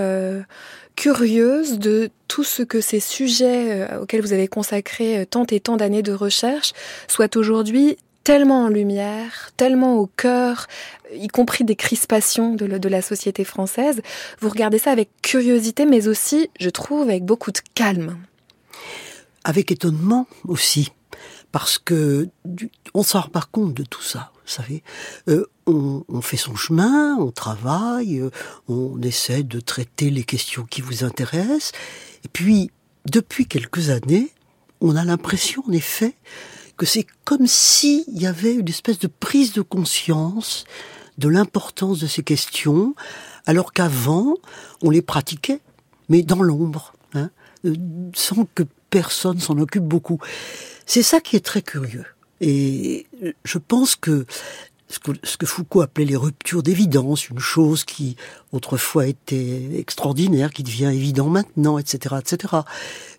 curieuse 0.95 1.79
de 1.79 2.09
tout 2.27 2.43
ce 2.43 2.63
que 2.63 2.81
ces 2.81 2.99
sujets 2.99 3.89
euh, 3.89 4.01
auxquels 4.01 4.21
vous 4.21 4.33
avez 4.33 4.47
consacré 4.47 5.19
euh, 5.19 5.25
tant 5.25 5.45
et 5.49 5.59
tant 5.59 5.77
d'années 5.77 6.03
de 6.03 6.13
recherche 6.13 6.73
soient 7.07 7.35
aujourd'hui 7.37 7.97
tellement 8.23 8.65
en 8.65 8.67
lumière, 8.67 9.49
tellement 9.57 9.95
au 9.95 10.05
cœur, 10.05 10.67
y 11.13 11.27
compris 11.27 11.63
des 11.63 11.75
crispations 11.75 12.53
de, 12.53 12.87
la 12.87 13.01
société 13.01 13.43
française. 13.43 14.01
Vous 14.39 14.49
regardez 14.49 14.77
ça 14.77 14.91
avec 14.91 15.09
curiosité, 15.23 15.87
mais 15.87 16.07
aussi, 16.07 16.51
je 16.59 16.69
trouve, 16.69 17.09
avec 17.09 17.25
beaucoup 17.25 17.51
de 17.51 17.59
calme. 17.73 18.17
Avec 19.43 19.71
étonnement 19.71 20.27
aussi, 20.47 20.91
parce 21.51 21.79
que 21.79 22.29
on 22.93 23.01
s'en 23.01 23.21
rend 23.21 23.29
pas 23.29 23.47
compte 23.51 23.73
de 23.73 23.83
tout 23.83 24.03
ça 24.03 24.31
savez. 24.51 24.83
Euh, 25.27 25.45
on, 25.67 26.03
on, 26.07 26.21
fait 26.21 26.37
son 26.37 26.55
chemin, 26.55 27.15
on 27.17 27.31
travaille, 27.31 28.19
euh, 28.19 28.29
on 28.67 29.01
essaie 29.01 29.43
de 29.43 29.59
traiter 29.59 30.09
les 30.09 30.23
questions 30.23 30.65
qui 30.69 30.81
vous 30.81 31.03
intéressent. 31.03 31.71
Et 32.25 32.27
puis, 32.27 32.71
depuis 33.05 33.47
quelques 33.47 33.89
années, 33.89 34.31
on 34.79 34.95
a 34.95 35.03
l'impression, 35.05 35.63
en 35.67 35.71
effet, 35.71 36.15
que 36.77 36.85
c'est 36.85 37.05
comme 37.25 37.47
s'il 37.47 38.03
y 38.09 38.25
avait 38.25 38.55
une 38.55 38.67
espèce 38.67 38.99
de 38.99 39.07
prise 39.07 39.53
de 39.53 39.61
conscience 39.61 40.65
de 41.17 41.29
l'importance 41.29 41.99
de 41.99 42.07
ces 42.07 42.23
questions, 42.23 42.95
alors 43.45 43.73
qu'avant, 43.73 44.35
on 44.81 44.89
les 44.89 45.01
pratiquait, 45.01 45.61
mais 46.09 46.23
dans 46.23 46.41
l'ombre, 46.41 46.93
hein, 47.13 47.29
euh, 47.65 47.75
sans 48.13 48.45
que 48.55 48.63
personne 48.89 49.39
s'en 49.39 49.57
occupe 49.57 49.83
beaucoup. 49.83 50.19
C'est 50.85 51.03
ça 51.03 51.21
qui 51.21 51.35
est 51.35 51.45
très 51.45 51.61
curieux. 51.61 52.05
Et 52.41 53.05
je 53.45 53.57
pense 53.59 53.95
que 53.95 54.25
ce 54.91 55.37
que, 55.37 55.45
Foucault 55.45 55.81
appelait 55.81 56.05
les 56.05 56.15
ruptures 56.15 56.63
d'évidence, 56.63 57.29
une 57.29 57.39
chose 57.39 57.83
qui 57.83 58.15
autrefois 58.51 59.07
était 59.07 59.69
extraordinaire, 59.77 60.51
qui 60.51 60.63
devient 60.63 60.91
évident 60.93 61.27
maintenant, 61.27 61.77
etc., 61.77 62.15
etc. 62.19 62.55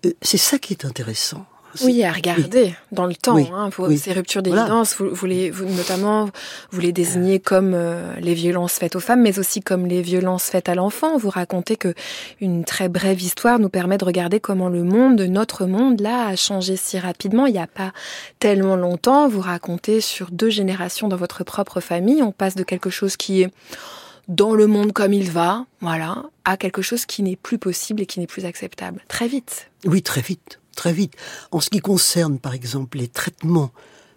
Euh, 0.04 0.12
c'est 0.22 0.38
ça 0.38 0.58
qui 0.58 0.72
est 0.72 0.84
intéressant. 0.84 1.46
Oui, 1.82 2.04
à 2.04 2.12
regarder 2.12 2.74
dans 2.90 3.06
le 3.06 3.14
temps. 3.14 3.36
Hein, 3.36 3.70
Ces 3.96 4.12
ruptures 4.12 4.42
d'évidence, 4.42 4.96
vous, 4.96 5.14
vous, 5.14 5.26
les, 5.26 5.50
vous, 5.50 5.68
notamment, 5.74 6.28
vous 6.70 6.80
les 6.80 6.92
désignez 6.92 7.40
comme 7.40 7.72
euh, 7.74 8.14
les 8.20 8.34
violences 8.34 8.74
faites 8.74 8.96
aux 8.96 9.00
femmes, 9.00 9.22
mais 9.22 9.38
aussi 9.38 9.60
comme 9.60 9.86
les 9.86 10.02
violences 10.02 10.44
faites 10.44 10.68
à 10.68 10.74
l'enfant. 10.74 11.16
Vous 11.16 11.30
racontez 11.30 11.76
que 11.76 11.94
une 12.40 12.64
très 12.64 12.88
brève 12.88 13.20
histoire 13.20 13.58
nous 13.58 13.68
permet 13.68 13.98
de 13.98 14.04
regarder 14.04 14.40
comment 14.40 14.68
le 14.68 14.84
monde, 14.84 15.20
notre 15.22 15.66
monde, 15.66 16.00
là, 16.00 16.26
a 16.26 16.36
changé 16.36 16.76
si 16.76 16.98
rapidement. 16.98 17.46
Il 17.46 17.52
n'y 17.52 17.58
a 17.58 17.66
pas 17.66 17.92
tellement 18.38 18.76
longtemps. 18.76 19.28
Vous 19.28 19.40
racontez 19.40 20.00
sur 20.00 20.30
deux 20.30 20.50
générations 20.50 21.08
dans 21.08 21.16
votre 21.16 21.44
propre 21.44 21.80
famille. 21.80 22.22
On 22.22 22.32
passe 22.32 22.54
de 22.54 22.64
quelque 22.64 22.90
chose 22.90 23.16
qui 23.16 23.42
est 23.42 23.50
dans 24.28 24.54
le 24.54 24.66
monde 24.66 24.92
comme 24.92 25.12
il 25.12 25.30
va, 25.30 25.66
voilà, 25.80 26.24
à 26.44 26.56
quelque 26.56 26.82
chose 26.82 27.06
qui 27.06 27.22
n'est 27.22 27.36
plus 27.36 27.58
possible 27.58 28.02
et 28.02 28.06
qui 28.06 28.20
n'est 28.20 28.26
plus 28.26 28.44
acceptable. 28.44 29.02
Très 29.08 29.26
vite. 29.26 29.70
Oui, 29.84 30.02
très 30.02 30.20
vite 30.20 30.60
très 30.74 30.92
vite. 30.92 31.14
En 31.50 31.60
ce 31.60 31.70
qui 31.70 31.80
concerne, 31.80 32.38
par 32.38 32.54
exemple, 32.54 32.98
les 32.98 33.08
traitements 33.08 33.70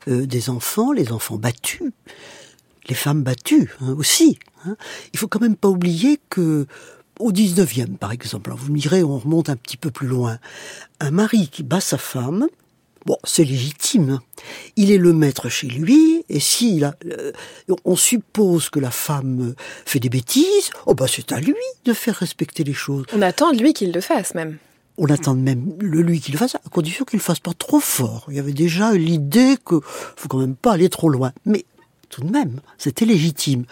euh, 0.08 0.26
des 0.26 0.50
enfants, 0.50 0.92
les 0.92 1.12
enfants 1.12 1.38
battus, 1.38 1.92
les 2.88 2.96
femmes 2.96 3.24
battues 3.24 3.72
hein, 3.82 3.96
aussi. 3.98 4.38
Hein, 4.66 4.76
il 5.14 5.20
faut 5.20 5.28
quand 5.28 5.42
même 5.42 5.56
pas 5.56 5.70
oublier 5.70 6.20
que 6.30 6.68
au 7.20 7.32
19e, 7.32 7.98
par 7.98 8.12
exemple, 8.12 8.52
vous 8.56 8.72
me 8.72 8.78
direz, 8.78 9.04
on 9.04 9.18
remonte 9.18 9.50
un 9.50 9.56
petit 9.56 9.78
peu 9.78 9.90
plus 9.90 10.08
loin, 10.08 10.38
un 11.00 11.12
mari 11.12 11.48
qui 11.48 11.64
bat 11.64 11.80
sa 11.80 11.98
femme, 11.98 12.48
bon, 13.06 13.18
c'est 13.24 13.46
légitime. 13.46 14.20
Il 14.76 14.92
est 14.92 14.98
le 14.98 15.14
maître 15.14 15.48
chez 15.50 15.68
lui, 15.68 16.26
et 16.28 16.40
si 16.40 16.84
euh, 16.84 17.32
on 17.86 17.96
suppose 17.96 18.70
que 18.70 18.80
la 18.80 18.92
femme 18.92 19.56
fait 19.86 20.00
des 20.00 20.10
bêtises, 20.10 20.72
oh 20.86 20.94
ben 20.94 21.08
c'est 21.08 21.32
à 21.32 21.40
lui 21.40 21.56
de 21.86 21.94
faire 21.94 22.16
respecter 22.16 22.64
les 22.64 22.74
choses. 22.74 23.06
On 23.14 23.22
attend 23.22 23.54
de 23.54 23.60
lui 23.60 23.74
qu'il 23.74 23.92
le 23.92 24.02
fasse 24.02 24.36
même 24.36 24.58
on 24.98 25.08
attend 25.08 25.36
même 25.36 25.76
le 25.80 26.02
lui 26.02 26.22
qu'il 26.22 26.34
le 26.34 26.40
fasse, 26.40 26.56
à 26.56 26.70
condition 26.70 27.06
qu'il 27.06 27.18
ne 27.18 27.24
fasse 27.24 27.40
pas 27.40 27.54
trop 27.54 27.80
fort. 27.80 28.26
Il 28.30 28.36
y 28.36 28.40
avait 28.40 28.54
déjà 28.54 28.94
l'idée 28.94 29.58
que 29.64 29.80
faut 29.84 30.28
quand 30.28 30.40
même 30.40 30.56
pas 30.56 30.74
aller 30.74 30.90
trop 30.90 31.10
loin. 31.10 31.34
Mais 31.46 31.66
tout 32.10 32.22
de 32.22 32.32
même, 32.32 32.62
c'était 32.78 33.06
légitime. 33.06 33.66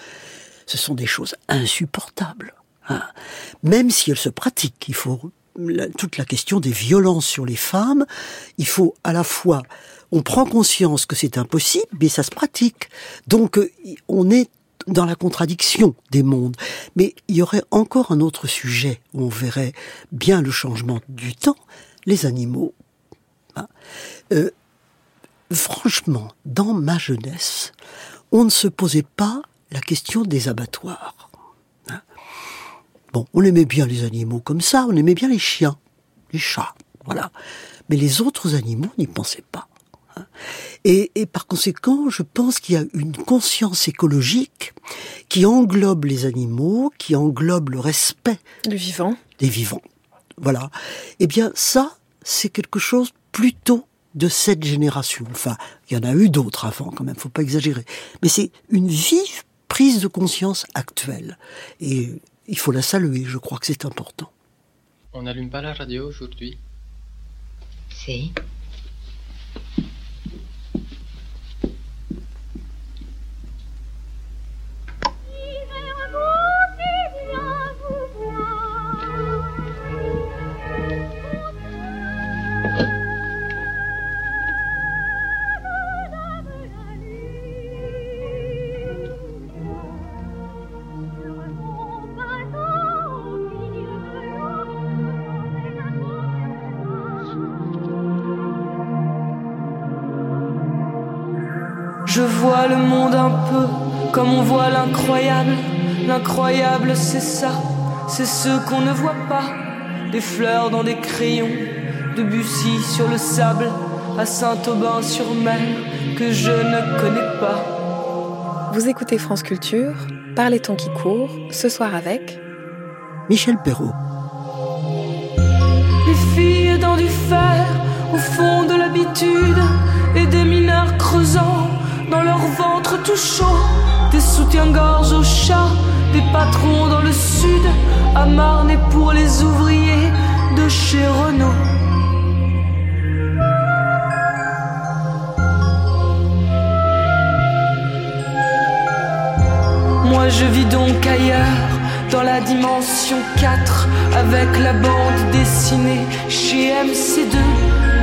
Ce 0.65 0.77
sont 0.77 0.95
des 0.95 1.05
choses 1.05 1.35
insupportables. 1.47 2.53
Hein. 2.89 3.01
Même 3.63 3.89
si 3.89 4.11
elles 4.11 4.17
se 4.17 4.29
pratiquent, 4.29 4.85
il 4.87 4.95
faut 4.95 5.31
toute 5.97 6.17
la 6.17 6.25
question 6.25 6.59
des 6.59 6.71
violences 6.71 7.25
sur 7.25 7.45
les 7.45 7.55
femmes. 7.55 8.05
Il 8.57 8.67
faut 8.67 8.95
à 9.03 9.13
la 9.13 9.23
fois, 9.23 9.61
on 10.11 10.21
prend 10.21 10.45
conscience 10.45 11.05
que 11.05 11.15
c'est 11.15 11.37
impossible, 11.37 11.85
mais 11.99 12.09
ça 12.09 12.23
se 12.23 12.31
pratique. 12.31 12.89
Donc, 13.27 13.57
euh, 13.57 13.71
on 14.07 14.29
est 14.29 14.49
dans 14.87 15.05
la 15.05 15.15
contradiction 15.15 15.95
des 16.11 16.23
mondes. 16.23 16.55
Mais 16.95 17.15
il 17.27 17.35
y 17.37 17.41
aurait 17.41 17.63
encore 17.71 18.11
un 18.11 18.19
autre 18.19 18.47
sujet 18.47 19.01
où 19.13 19.23
on 19.23 19.29
verrait 19.29 19.73
bien 20.11 20.41
le 20.41 20.51
changement 20.51 20.99
du 21.09 21.35
temps, 21.35 21.55
les 22.05 22.25
animaux. 22.25 22.73
Hein. 23.55 23.67
Euh, 24.31 24.51
franchement, 25.51 26.29
dans 26.45 26.73
ma 26.73 26.97
jeunesse, 26.97 27.71
on 28.31 28.43
ne 28.43 28.49
se 28.49 28.67
posait 28.67 29.05
pas 29.15 29.41
la 29.71 29.79
question 29.79 30.23
des 30.23 30.47
abattoirs. 30.47 31.29
Hein. 31.89 32.01
Bon, 33.11 33.25
on 33.33 33.43
aimait 33.43 33.65
bien 33.65 33.85
les 33.85 34.03
animaux 34.03 34.39
comme 34.39 34.61
ça, 34.61 34.85
on 34.89 34.95
aimait 34.95 35.15
bien 35.15 35.29
les 35.29 35.39
chiens, 35.39 35.77
les 36.31 36.39
chats, 36.39 36.73
voilà. 37.05 37.31
Mais 37.89 37.95
les 37.95 38.21
autres 38.21 38.55
animaux 38.55 38.91
n'y 38.97 39.07
pensaient 39.07 39.43
pas. 39.51 39.67
Et, 40.85 41.11
par 41.31 41.47
conséquent, 41.47 42.09
je 42.09 42.23
pense 42.23 42.59
qu'il 42.59 42.75
y 42.75 42.77
a 42.77 42.85
une 42.93 43.15
conscience 43.15 43.87
écologique 43.87 44.73
qui 45.29 45.45
englobe 45.45 46.05
les 46.05 46.25
animaux, 46.25 46.91
qui 46.97 47.15
englobe 47.15 47.69
le 47.69 47.79
respect 47.79 48.39
du 48.67 48.75
vivant, 48.75 49.15
des 49.39 49.49
vivants. 49.49 49.81
Voilà. 50.37 50.69
Eh 51.19 51.27
bien, 51.27 51.51
ça, 51.55 51.97
c'est 52.23 52.49
quelque 52.49 52.79
chose 52.79 53.11
plutôt 53.31 53.85
de 54.15 54.27
cette 54.27 54.63
génération. 54.63 55.25
Enfin, 55.31 55.57
il 55.89 55.95
y 55.95 55.97
en 55.97 56.03
a 56.03 56.13
eu 56.13 56.29
d'autres 56.29 56.65
avant, 56.65 56.91
quand 56.91 57.03
même. 57.03 57.15
Faut 57.15 57.29
pas 57.29 57.41
exagérer. 57.41 57.85
Mais 58.21 58.29
c'est 58.29 58.51
une 58.69 58.87
vive 58.87 59.43
prise 59.67 60.01
de 60.01 60.07
conscience 60.07 60.65
actuelle. 60.75 61.37
Et 61.79 62.09
il 62.47 62.59
faut 62.59 62.71
la 62.71 62.81
saluer. 62.81 63.23
Je 63.25 63.37
crois 63.37 63.57
que 63.57 63.65
c'est 63.65 63.85
important. 63.85 64.29
On 65.13 65.23
n'allume 65.23 65.49
pas 65.49 65.61
la 65.61 65.73
radio 65.73 66.07
aujourd'hui. 66.07 66.57
Si. 67.89 68.33
Voit 104.53 104.69
l'incroyable. 104.69 105.55
L'incroyable, 106.07 106.95
c'est 106.95 107.27
ça, 107.39 107.53
c'est 108.07 108.25
ce 108.25 108.51
qu'on 108.67 108.81
ne 108.81 108.91
voit 108.91 109.21
pas. 109.27 109.45
Des 110.11 110.21
fleurs 110.21 110.69
dans 110.69 110.83
des 110.83 110.97
crayons, 110.97 111.55
de 112.15 112.21
Bussy 112.21 112.75
sur 112.83 113.07
le 113.07 113.17
sable, 113.17 113.71
à 114.19 114.25
Saint-Aubin-sur-Mer, 114.27 115.59
que 116.17 116.31
je 116.31 116.51
ne 116.51 116.99
connais 116.99 117.29
pas. 117.39 118.69
Vous 118.73 118.87
écoutez 118.87 119.17
France 119.17 119.41
Culture, 119.41 119.95
par 120.35 120.51
les 120.51 120.59
temps 120.59 120.75
qui 120.75 120.91
courent, 121.01 121.35
ce 121.49 121.67
soir 121.67 121.95
avec 121.95 122.39
Michel 123.29 123.57
Perrault. 123.63 123.95
Les 126.07 126.19
filles 126.35 126.77
dans 126.79 126.95
du 126.95 127.07
fer, 127.07 127.65
au 128.13 128.17
fond 128.17 128.65
de 128.65 128.75
l'habitude, 128.75 129.61
et 130.15 130.27
des 130.27 130.43
mineurs 130.43 130.95
creusant 130.97 131.69
dans 132.11 132.21
leur 132.21 132.37
ventre 132.37 133.01
tout 133.01 133.17
chaud, 133.17 133.57
des 134.13 134.19
soutiens-gorge 134.19 135.11
aux 135.11 135.23
chats, 135.23 135.71
des 136.13 136.21
patrons 136.31 136.87
dans 136.87 137.01
le 137.01 137.11
sud, 137.11 137.65
à 138.15 138.25
Marne 138.25 138.69
et 138.69 138.77
pour 138.91 139.11
les 139.11 139.41
ouvriers 139.41 140.11
de 140.55 140.69
chez 140.69 141.05
Renault. 141.07 141.59
Moi 150.05 150.29
je 150.29 150.45
vis 150.45 150.65
donc 150.65 151.07
ailleurs, 151.07 151.63
dans 152.11 152.21
la 152.21 152.39
dimension 152.39 153.17
4, 153.39 153.87
avec 154.15 154.59
la 154.59 154.73
bande 154.73 155.21
dessinée 155.31 156.05
chez 156.29 156.71
MC2. 156.87 157.35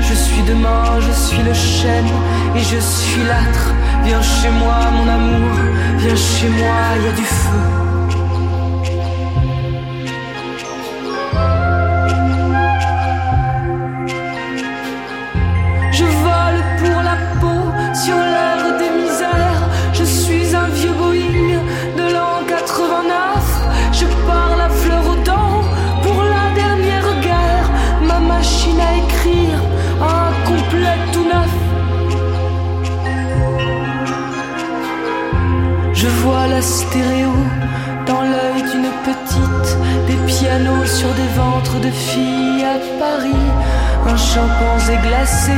Je 0.00 0.14
suis 0.14 0.42
demain, 0.42 0.82
je 0.98 1.12
suis 1.12 1.42
le 1.44 1.54
chêne 1.54 2.10
et 2.56 2.64
je 2.72 2.80
suis 2.80 3.22
l'âtre. 3.22 3.66
Viens 4.04 4.22
chez 4.22 4.50
moi, 4.50 4.78
mon 4.96 5.08
amour, 5.08 5.50
viens 6.00 6.16
chez 6.16 6.48
moi, 6.48 6.76
il 6.96 7.04
y 7.04 7.08
a 7.08 7.12
du 7.12 7.24
feu. 7.24 7.79
Sur 40.84 41.14
des 41.14 41.28
ventres 41.36 41.78
de 41.80 41.90
filles 41.90 42.64
à 42.64 42.78
Paris, 42.98 43.46
un 44.04 44.16
chimpanzé 44.16 44.96
glacé 44.96 45.52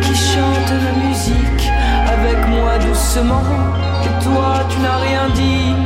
qui 0.00 0.14
chante 0.14 0.70
la 0.70 0.92
musique 1.04 1.68
avec 2.06 2.48
moi 2.48 2.78
doucement, 2.78 3.42
et 4.04 4.24
toi 4.24 4.64
tu 4.70 4.78
n'as 4.78 4.98
rien 4.98 5.28
dit. 5.34 5.85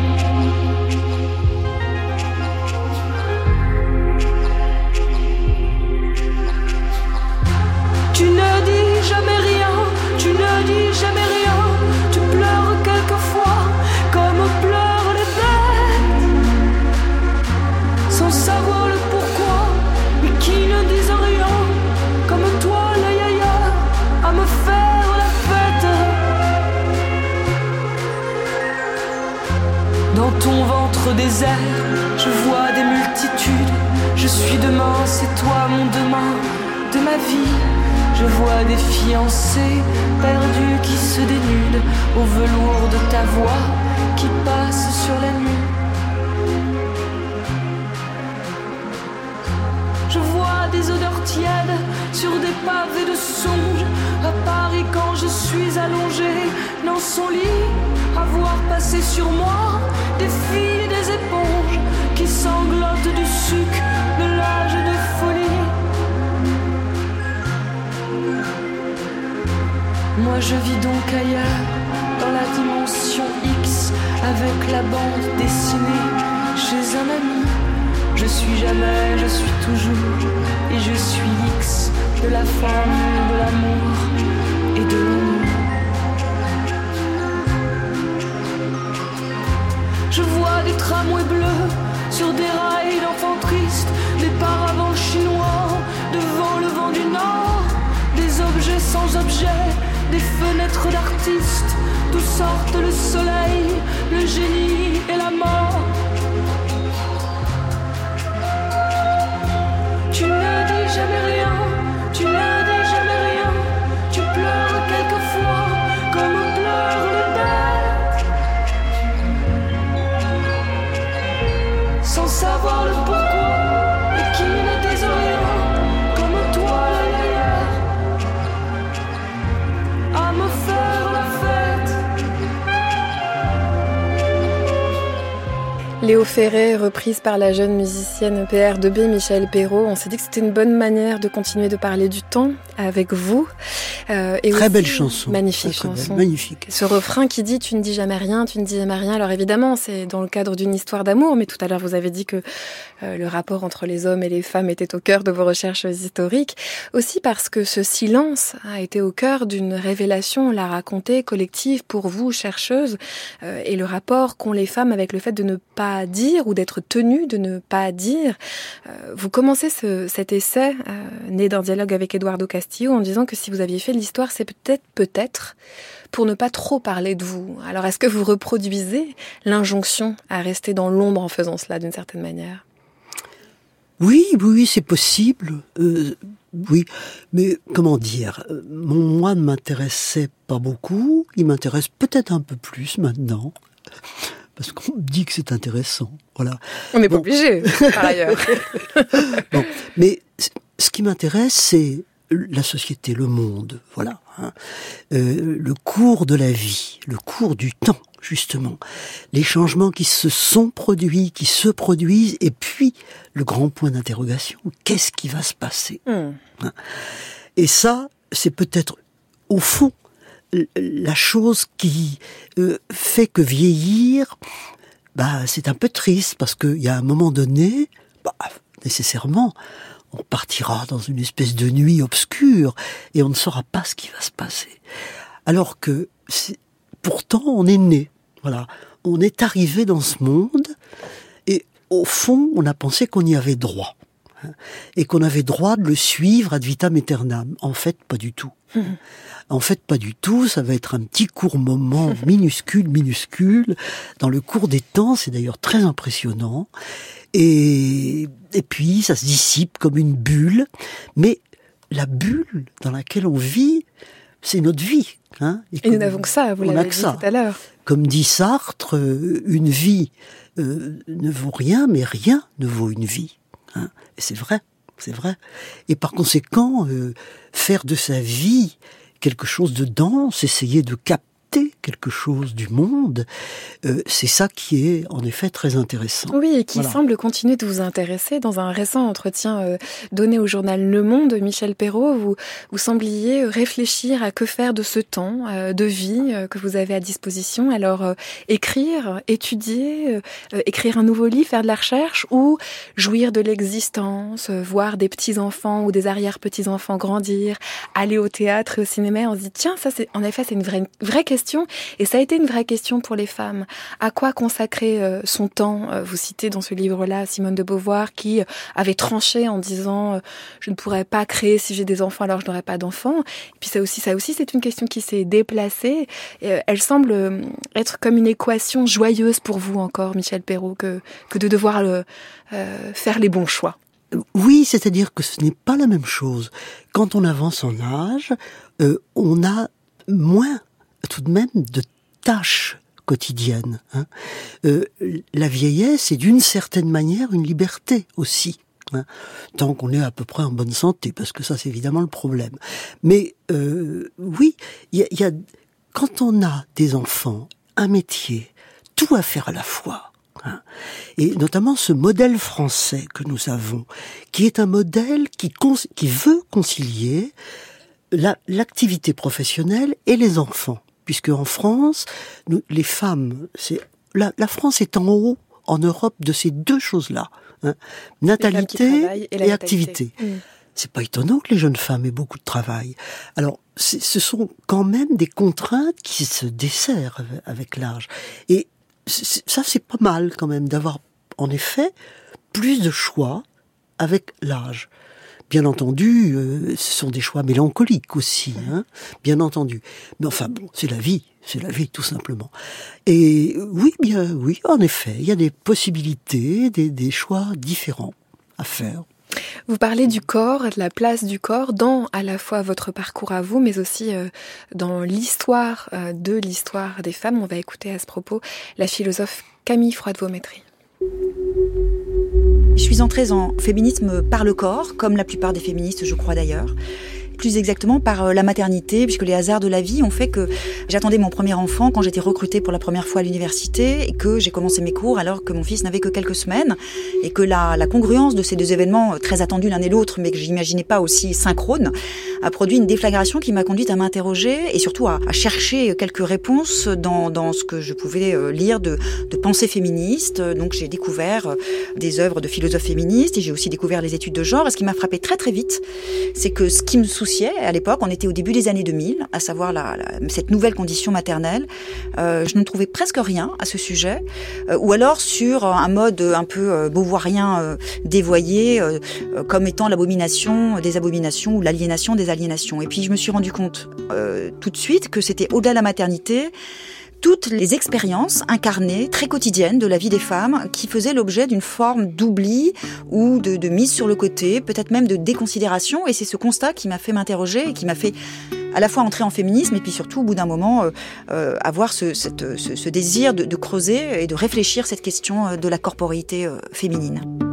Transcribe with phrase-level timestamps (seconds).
[30.41, 31.49] Ton ventre désert,
[32.17, 33.75] je vois des multitudes,
[34.17, 36.33] je suis demain, c'est toi mon demain
[36.93, 37.81] de ma vie.
[38.21, 39.83] Je vois des fiancés
[40.21, 41.83] perdus qui se dénudent
[42.19, 43.63] au velours de ta voix
[44.17, 45.65] qui passe sur la nuit.
[50.11, 51.81] Je vois des odeurs tièdes
[52.13, 53.85] sur des pavés de songe.
[54.23, 54.33] À
[54.81, 56.25] Paris, quand je suis allongé
[56.85, 57.39] dans son lit,
[58.17, 59.81] à voir passer sur moi
[60.19, 61.79] des filles et des éponges
[62.15, 63.83] qui sanglotent du sucre
[64.19, 65.61] de l'âge de folie.
[70.19, 71.61] Moi je vis donc ailleurs,
[72.21, 73.25] dans la dimension
[73.63, 76.09] X, avec la bande dessinée
[76.57, 77.45] chez un ami.
[78.17, 80.31] Je suis jamais, je suis toujours,
[80.71, 81.91] et je suis X
[82.23, 82.99] de la femme,
[83.31, 84.40] de l'amour
[90.91, 91.71] tramways bleus
[92.11, 95.69] sur des rails d'enfants tristes, des paravents chinois
[96.13, 97.63] devant le vent du nord,
[98.17, 99.63] des objets sans objet,
[100.11, 101.73] des fenêtres d'artistes,
[102.11, 103.67] d'où sortent le soleil
[104.11, 105.70] le génie et la mort.
[136.23, 139.87] Reprise par la jeune musicienne PR2B Michel Perrault.
[139.87, 143.15] On s'est dit que c'était une bonne manière de continuer de parler du temps avec
[143.15, 143.49] vous.
[144.11, 145.31] Euh, et très belle chanson.
[145.31, 146.15] Magnifique très, très chanson.
[146.15, 146.67] Belle, magnifique.
[146.69, 149.13] Ce refrain qui dit tu ne dis jamais rien, tu ne dis jamais rien.
[149.13, 152.11] Alors évidemment, c'est dans le cadre d'une histoire d'amour, mais tout à l'heure vous avez
[152.11, 152.43] dit que
[153.03, 155.85] euh, le rapport entre les hommes et les femmes était au cœur de vos recherches
[155.85, 156.57] historiques.
[156.93, 162.09] Aussi parce que ce silence a été au cœur d'une révélation, la racontée collective pour
[162.09, 162.99] vous, chercheuses,
[163.43, 166.55] euh, et le rapport qu'ont les femmes avec le fait de ne pas dire ou
[166.55, 168.35] d'être tenues de ne pas dire.
[168.89, 170.75] Euh, vous commencez ce, cet essai
[171.29, 174.45] né d'un dialogue avec Eduardo Castillo en disant que si vous aviez fait l'histoire, c'est
[174.45, 175.57] peut-être, peut-être,
[176.11, 177.59] pour ne pas trop parler de vous.
[177.65, 182.23] Alors est-ce que vous reproduisez l'injonction à rester dans l'ombre en faisant cela d'une certaine
[182.23, 182.67] manière?
[184.01, 185.61] Oui, oui, c'est possible.
[185.79, 186.17] Euh,
[186.53, 186.85] oui,
[187.33, 188.45] mais comment dire?
[188.69, 191.27] Mon moi ne m'intéressait pas beaucoup.
[191.37, 193.53] Il m'intéresse peut-être un peu plus maintenant.
[194.55, 196.11] Parce qu'on me dit que c'est intéressant.
[196.35, 196.59] Voilà.
[196.95, 197.17] On n'est bon.
[197.17, 198.39] pas obligé, par ailleurs.
[199.53, 199.65] bon,
[199.97, 200.21] mais
[200.79, 204.21] ce qui m'intéresse, c'est la société, le monde, voilà.
[204.39, 204.53] Hein.
[205.13, 208.79] Euh, le cours de la vie, le cours du temps, justement.
[209.33, 212.95] Les changements qui se sont produits, qui se produisent, et puis
[213.35, 216.13] le grand point d'interrogation, qu'est-ce qui va se passer Hmm.
[216.13, 216.35] mmh.
[216.63, 216.73] hein.
[217.57, 218.97] Et ça, c'est peut-être,
[219.49, 219.93] au fond,
[220.77, 222.19] la chose qui
[222.59, 224.39] euh, fait que vieillir,
[225.17, 227.89] bah, c'est un peu triste, parce qu'il y a un moment donné,
[228.25, 228.35] bah,
[228.85, 229.55] nécessairement,
[230.13, 232.75] on partira dans une espèce de nuit obscure
[233.15, 234.81] et on ne saura pas ce qui va se passer.
[235.47, 236.09] Alors que
[237.03, 238.11] pourtant on est né,
[238.43, 238.67] voilà,
[239.05, 240.69] on est arrivé dans ce monde
[241.47, 243.97] et au fond on a pensé qu'on y avait droit
[244.45, 244.51] hein,
[244.97, 247.57] et qu'on avait droit de le suivre ad vitam aeternam.
[247.61, 248.53] En fait, pas du tout.
[248.75, 248.81] Mmh.
[249.51, 250.47] En fait, pas du tout.
[250.47, 253.75] Ça va être un petit court moment minuscule, minuscule.
[254.21, 256.69] Dans le cours des temps, c'est d'ailleurs très impressionnant.
[257.33, 260.67] Et, et puis, ça se dissipe comme une bulle.
[261.17, 261.41] Mais
[261.91, 263.85] la bulle dans laquelle on vit,
[264.43, 265.17] c'est notre vie.
[265.41, 267.57] Hein et, et nous n'avons que ça, vous l'avez dit tout à l'heure.
[267.85, 270.11] Comme dit Sartre, une vie
[270.59, 273.39] euh, ne vaut rien, mais rien ne vaut une vie.
[273.75, 274.61] Hein et c'est vrai,
[274.99, 275.37] c'est vrai.
[275.89, 277.15] Et par conséquent, euh,
[277.53, 278.79] faire de sa vie
[279.21, 281.30] quelque chose de dense, essayer de capter
[281.83, 283.27] quelque chose du monde,
[283.85, 286.29] euh, c'est ça qui est en effet très intéressant.
[286.33, 286.93] Oui, et qui voilà.
[286.93, 288.41] semble continuer de vous intéresser.
[288.41, 289.79] Dans un récent entretien euh,
[290.13, 292.37] donné au journal Le Monde, Michel Perrault, vous,
[292.71, 296.95] vous sembliez réfléchir à que faire de ce temps euh, de vie que vous avez
[296.95, 297.71] à disposition.
[297.71, 298.15] Alors,
[298.49, 300.21] écrire, étudier,
[300.67, 302.59] écrire un nouveau livre, faire de la recherche, ou
[302.97, 307.57] jouir de l'existence, voir des petits-enfants ou des arrière-petits-enfants grandir,
[307.95, 310.55] aller au théâtre et au cinéma, on se dit, tiens, ça c'est, en effet, c'est
[310.55, 311.40] une vraie, vraie question
[311.99, 313.67] et ça a été une vraie question pour les femmes.
[314.01, 318.43] À quoi consacrer euh, son temps Vous citez dans ce livre-là Simone de Beauvoir qui
[318.75, 320.19] avait tranché en disant euh,
[320.61, 323.21] je ne pourrais pas créer si j'ai des enfants alors je n'aurai pas d'enfants.
[323.21, 326.07] Et puis ça aussi, ça aussi, c'est une question qui s'est déplacée.
[326.43, 331.01] Euh, elle semble être comme une équation joyeuse pour vous encore, Michel Perrault, que
[331.39, 331.83] de devoir
[332.95, 333.79] faire les bons choix.
[334.35, 336.51] Oui, c'est-à-dire que ce n'est pas la même chose.
[336.93, 338.33] Quand on avance en âge,
[339.15, 339.69] on a
[340.09, 340.61] moins
[341.09, 341.83] tout de même de
[342.23, 343.81] tâches quotidiennes.
[343.93, 344.07] Hein.
[344.65, 344.85] Euh,
[345.35, 348.61] la vieillesse est d'une certaine manière une liberté aussi.
[348.93, 349.05] Hein,
[349.57, 352.09] tant qu'on est à peu près en bonne santé, parce que ça c'est évidemment le
[352.09, 352.57] problème.
[353.05, 354.57] Mais euh, oui,
[354.91, 355.31] il y, y a,
[355.93, 358.51] quand on a des enfants, un métier,
[358.97, 360.11] tout à faire à la fois,
[360.45, 360.63] Hein.
[361.19, 363.85] Et notamment ce modèle français que nous avons,
[364.33, 365.53] qui est un modèle qui,
[365.95, 367.33] qui veut concilier
[368.49, 372.05] l'activité la, professionnelle et les enfants puisque en France,
[372.49, 373.81] nous, les femmes, c'est
[374.15, 377.31] la, la, France est en haut en Europe de ces deux choses-là,
[377.65, 377.75] hein,
[378.23, 380.13] natalité et, et activité.
[380.21, 380.25] Mmh.
[380.77, 382.95] C'est pas étonnant que les jeunes femmes aient beaucoup de travail.
[383.35, 388.07] Alors, ce sont quand même des contraintes qui se desserrent avec, avec l'âge.
[388.49, 388.69] Et
[389.09, 391.01] ça, c'est pas mal quand même d'avoir,
[391.39, 391.91] en effet,
[392.53, 393.43] plus de choix
[393.99, 394.89] avec l'âge.
[395.51, 398.85] Bien entendu, euh, ce sont des choix mélancoliques aussi, hein,
[399.25, 399.83] bien entendu.
[400.21, 402.53] Mais enfin bon, c'est la vie, c'est la vie tout simplement.
[403.07, 408.15] Et oui, bien, oui, en effet, il y a des possibilités, des, des choix différents
[408.59, 409.03] à faire.
[409.67, 413.33] Vous parlez du corps, de la place du corps dans à la fois votre parcours
[413.33, 414.29] à vous, mais aussi euh,
[414.75, 417.43] dans l'histoire euh, de l'histoire des femmes.
[417.43, 418.41] On va écouter à ce propos
[418.79, 420.63] la philosophe Camille Froide-Vaumétry.
[421.03, 426.35] Je suis entrée en féminisme par le corps, comme la plupart des féministes, je crois
[426.35, 426.75] d'ailleurs
[427.41, 430.47] plus exactement par euh, la maternité, puisque les hasards de la vie ont fait que
[430.91, 434.39] j'attendais mon premier enfant quand j'étais recrutée pour la première fois à l'université et que
[434.39, 436.77] j'ai commencé mes cours alors que mon fils n'avait que quelques semaines
[437.23, 440.31] et que la, congruence de ces deux événements euh, très attendus l'un et l'autre, mais
[440.31, 441.93] que j'imaginais pas aussi synchrone,
[442.43, 446.89] a produit une déflagration qui m'a conduite à m'interroger et surtout à, chercher quelques réponses
[446.89, 448.99] dans, dans ce que je pouvais euh, lire de,
[449.31, 450.43] de pensée féministe.
[450.43, 451.57] Donc j'ai découvert
[451.97, 454.69] des œuvres de philosophes féministes et j'ai aussi découvert les études de genre.
[454.69, 455.81] Et ce qui m'a frappé très très vite,
[456.35, 457.30] c'est que ce qui me soucie
[457.63, 458.01] à l'époque.
[458.03, 459.97] On était au début des années 2000, à savoir la,
[460.29, 461.67] cette nouvelle condition maternelle.
[462.19, 464.23] Euh, je ne trouvais presque rien à ce sujet,
[464.69, 468.99] euh, ou alors sur un mode un peu euh, beauvoirien euh, dévoyé, euh,
[469.47, 472.83] comme étant l'abomination des abominations ou l'aliénation des aliénations.
[472.83, 473.89] Et puis je me suis rendu compte
[474.61, 476.51] tout de suite que c'était au-delà de la maternité
[477.21, 481.61] toutes les expériences incarnées, très quotidiennes de la vie des femmes, qui faisaient l'objet d'une
[481.61, 482.73] forme d'oubli
[483.11, 486.07] ou de, de, mise sur le côté, peut-être même de déconsidération.
[486.07, 488.13] Et c'est ce constat qui m'a fait m'interroger et qui m'a fait
[488.75, 490.91] à la fois entrer en féminisme et puis surtout au bout d'un moment euh,
[491.31, 495.57] euh, avoir ce, ce, ce désir de, de, creuser et de réfléchir cette question euh,
[495.57, 497.50] de la corporité euh, féminine.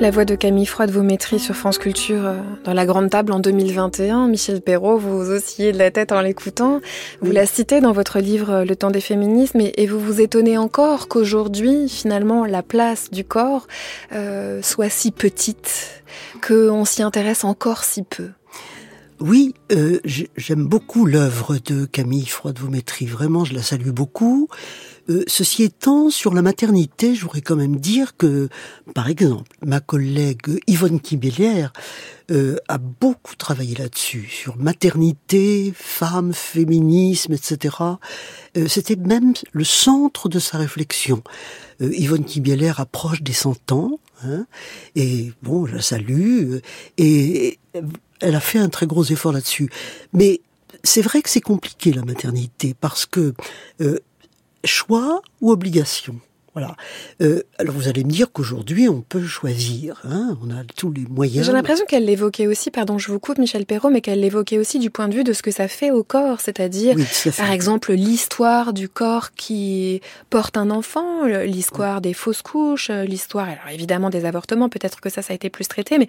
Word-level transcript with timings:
La 0.00 0.10
voix 0.10 0.24
de 0.24 0.34
Camille 0.34 0.64
Froide 0.64 0.90
Vaumétry 0.90 1.38
sur 1.38 1.54
France 1.54 1.76
Culture 1.76 2.24
euh, 2.24 2.40
dans 2.64 2.72
la 2.72 2.86
grande 2.86 3.10
table 3.10 3.32
en 3.32 3.38
2021. 3.38 4.28
Michel 4.28 4.62
Perrault, 4.62 4.96
vous 4.96 5.30
oscillez 5.30 5.72
de 5.72 5.78
la 5.78 5.90
tête 5.90 6.10
en 6.10 6.22
l'écoutant. 6.22 6.80
Vous 7.20 7.30
la 7.32 7.44
citez 7.44 7.82
dans 7.82 7.92
votre 7.92 8.18
livre 8.18 8.64
Le 8.64 8.76
temps 8.76 8.90
des 8.90 9.02
féminismes 9.02 9.60
et, 9.60 9.74
et 9.76 9.86
vous 9.86 10.00
vous 10.00 10.22
étonnez 10.22 10.56
encore 10.56 11.06
qu'aujourd'hui, 11.06 11.86
finalement, 11.90 12.46
la 12.46 12.62
place 12.62 13.10
du 13.10 13.24
corps 13.24 13.66
euh, 14.12 14.62
soit 14.62 14.88
si 14.88 15.10
petite, 15.10 16.02
qu'on 16.40 16.86
s'y 16.86 17.02
intéresse 17.02 17.44
encore 17.44 17.84
si 17.84 18.02
peu. 18.02 18.30
Oui, 19.20 19.54
euh, 19.70 20.00
j'aime 20.38 20.66
beaucoup 20.66 21.04
l'œuvre 21.04 21.58
de 21.66 21.84
Camille 21.84 22.24
Froide-Vaumétry. 22.24 23.04
Vraiment, 23.04 23.44
je 23.44 23.52
la 23.52 23.62
salue 23.62 23.90
beaucoup. 23.90 24.48
Euh, 25.10 25.24
ceci 25.26 25.64
étant, 25.64 26.08
sur 26.08 26.32
la 26.34 26.42
maternité, 26.42 27.14
je 27.14 27.22
voudrais 27.22 27.40
quand 27.40 27.56
même 27.56 27.76
dire 27.76 28.16
que, 28.16 28.48
par 28.94 29.08
exemple, 29.08 29.50
ma 29.64 29.80
collègue 29.80 30.60
Yvonne 30.68 31.00
Kibélière 31.00 31.72
euh, 32.30 32.56
a 32.68 32.78
beaucoup 32.78 33.34
travaillé 33.34 33.74
là-dessus, 33.74 34.28
sur 34.30 34.56
maternité, 34.56 35.72
femmes, 35.74 36.32
féminisme, 36.32 37.32
etc. 37.32 37.76
Euh, 38.56 38.68
C'était 38.68 38.96
même 38.96 39.34
le 39.52 39.64
centre 39.64 40.28
de 40.28 40.38
sa 40.38 40.58
réflexion. 40.58 41.22
Euh, 41.82 41.92
Yvonne 41.92 42.24
Kibélière 42.24 42.78
approche 42.78 43.22
des 43.22 43.32
100 43.32 43.72
ans, 43.72 43.98
hein, 44.24 44.46
et 44.94 45.32
bon, 45.42 45.66
je 45.66 45.74
la 45.74 45.82
salue, 45.82 46.58
et 46.98 47.58
elle 48.20 48.34
a 48.34 48.40
fait 48.40 48.58
un 48.58 48.68
très 48.68 48.86
gros 48.86 49.04
effort 49.04 49.32
là-dessus. 49.32 49.70
Mais 50.12 50.40
c'est 50.84 51.02
vrai 51.02 51.22
que 51.22 51.28
c'est 51.28 51.40
compliqué 51.40 51.92
la 51.92 52.02
maternité 52.02 52.74
parce 52.78 53.06
que 53.06 53.34
euh, 53.80 53.98
choix 54.70 55.22
ou 55.40 55.50
obligation 55.50 56.20
voilà. 56.52 56.74
Euh, 57.22 57.42
alors 57.58 57.74
vous 57.74 57.86
allez 57.86 58.02
me 58.02 58.10
dire 58.10 58.32
qu'aujourd'hui 58.32 58.88
on 58.88 59.02
peut 59.02 59.24
choisir, 59.24 60.00
hein, 60.04 60.36
on 60.42 60.50
a 60.50 60.64
tous 60.64 60.90
les 60.90 61.02
moyens. 61.02 61.46
J'ai 61.46 61.52
l'impression 61.52 61.84
qu'elle 61.86 62.04
l'évoquait 62.04 62.48
aussi, 62.48 62.72
pardon, 62.72 62.98
je 62.98 63.12
vous 63.12 63.20
coupe 63.20 63.38
Michel 63.38 63.66
Perrault, 63.66 63.90
mais 63.90 64.00
qu'elle 64.00 64.18
l'évoquait 64.18 64.58
aussi 64.58 64.80
du 64.80 64.90
point 64.90 65.06
de 65.06 65.14
vue 65.14 65.22
de 65.22 65.32
ce 65.32 65.42
que 65.42 65.52
ça 65.52 65.68
fait 65.68 65.92
au 65.92 66.02
corps, 66.02 66.40
c'est-à-dire 66.40 66.96
oui, 66.96 67.06
par 67.36 67.52
exemple 67.52 67.92
l'histoire 67.92 68.72
du 68.72 68.88
corps 68.88 69.30
qui 69.32 70.00
porte 70.28 70.56
un 70.56 70.70
enfant, 70.70 71.24
l'histoire 71.24 71.96
oui. 71.96 72.02
des 72.02 72.14
fausses 72.14 72.42
couches, 72.42 72.90
l'histoire, 72.90 73.48
alors 73.48 73.68
évidemment 73.72 74.10
des 74.10 74.24
avortements, 74.24 74.68
peut-être 74.68 75.00
que 75.00 75.08
ça, 75.08 75.22
ça 75.22 75.32
a 75.32 75.36
été 75.36 75.50
plus 75.50 75.68
traité, 75.68 75.98
mais 75.98 76.08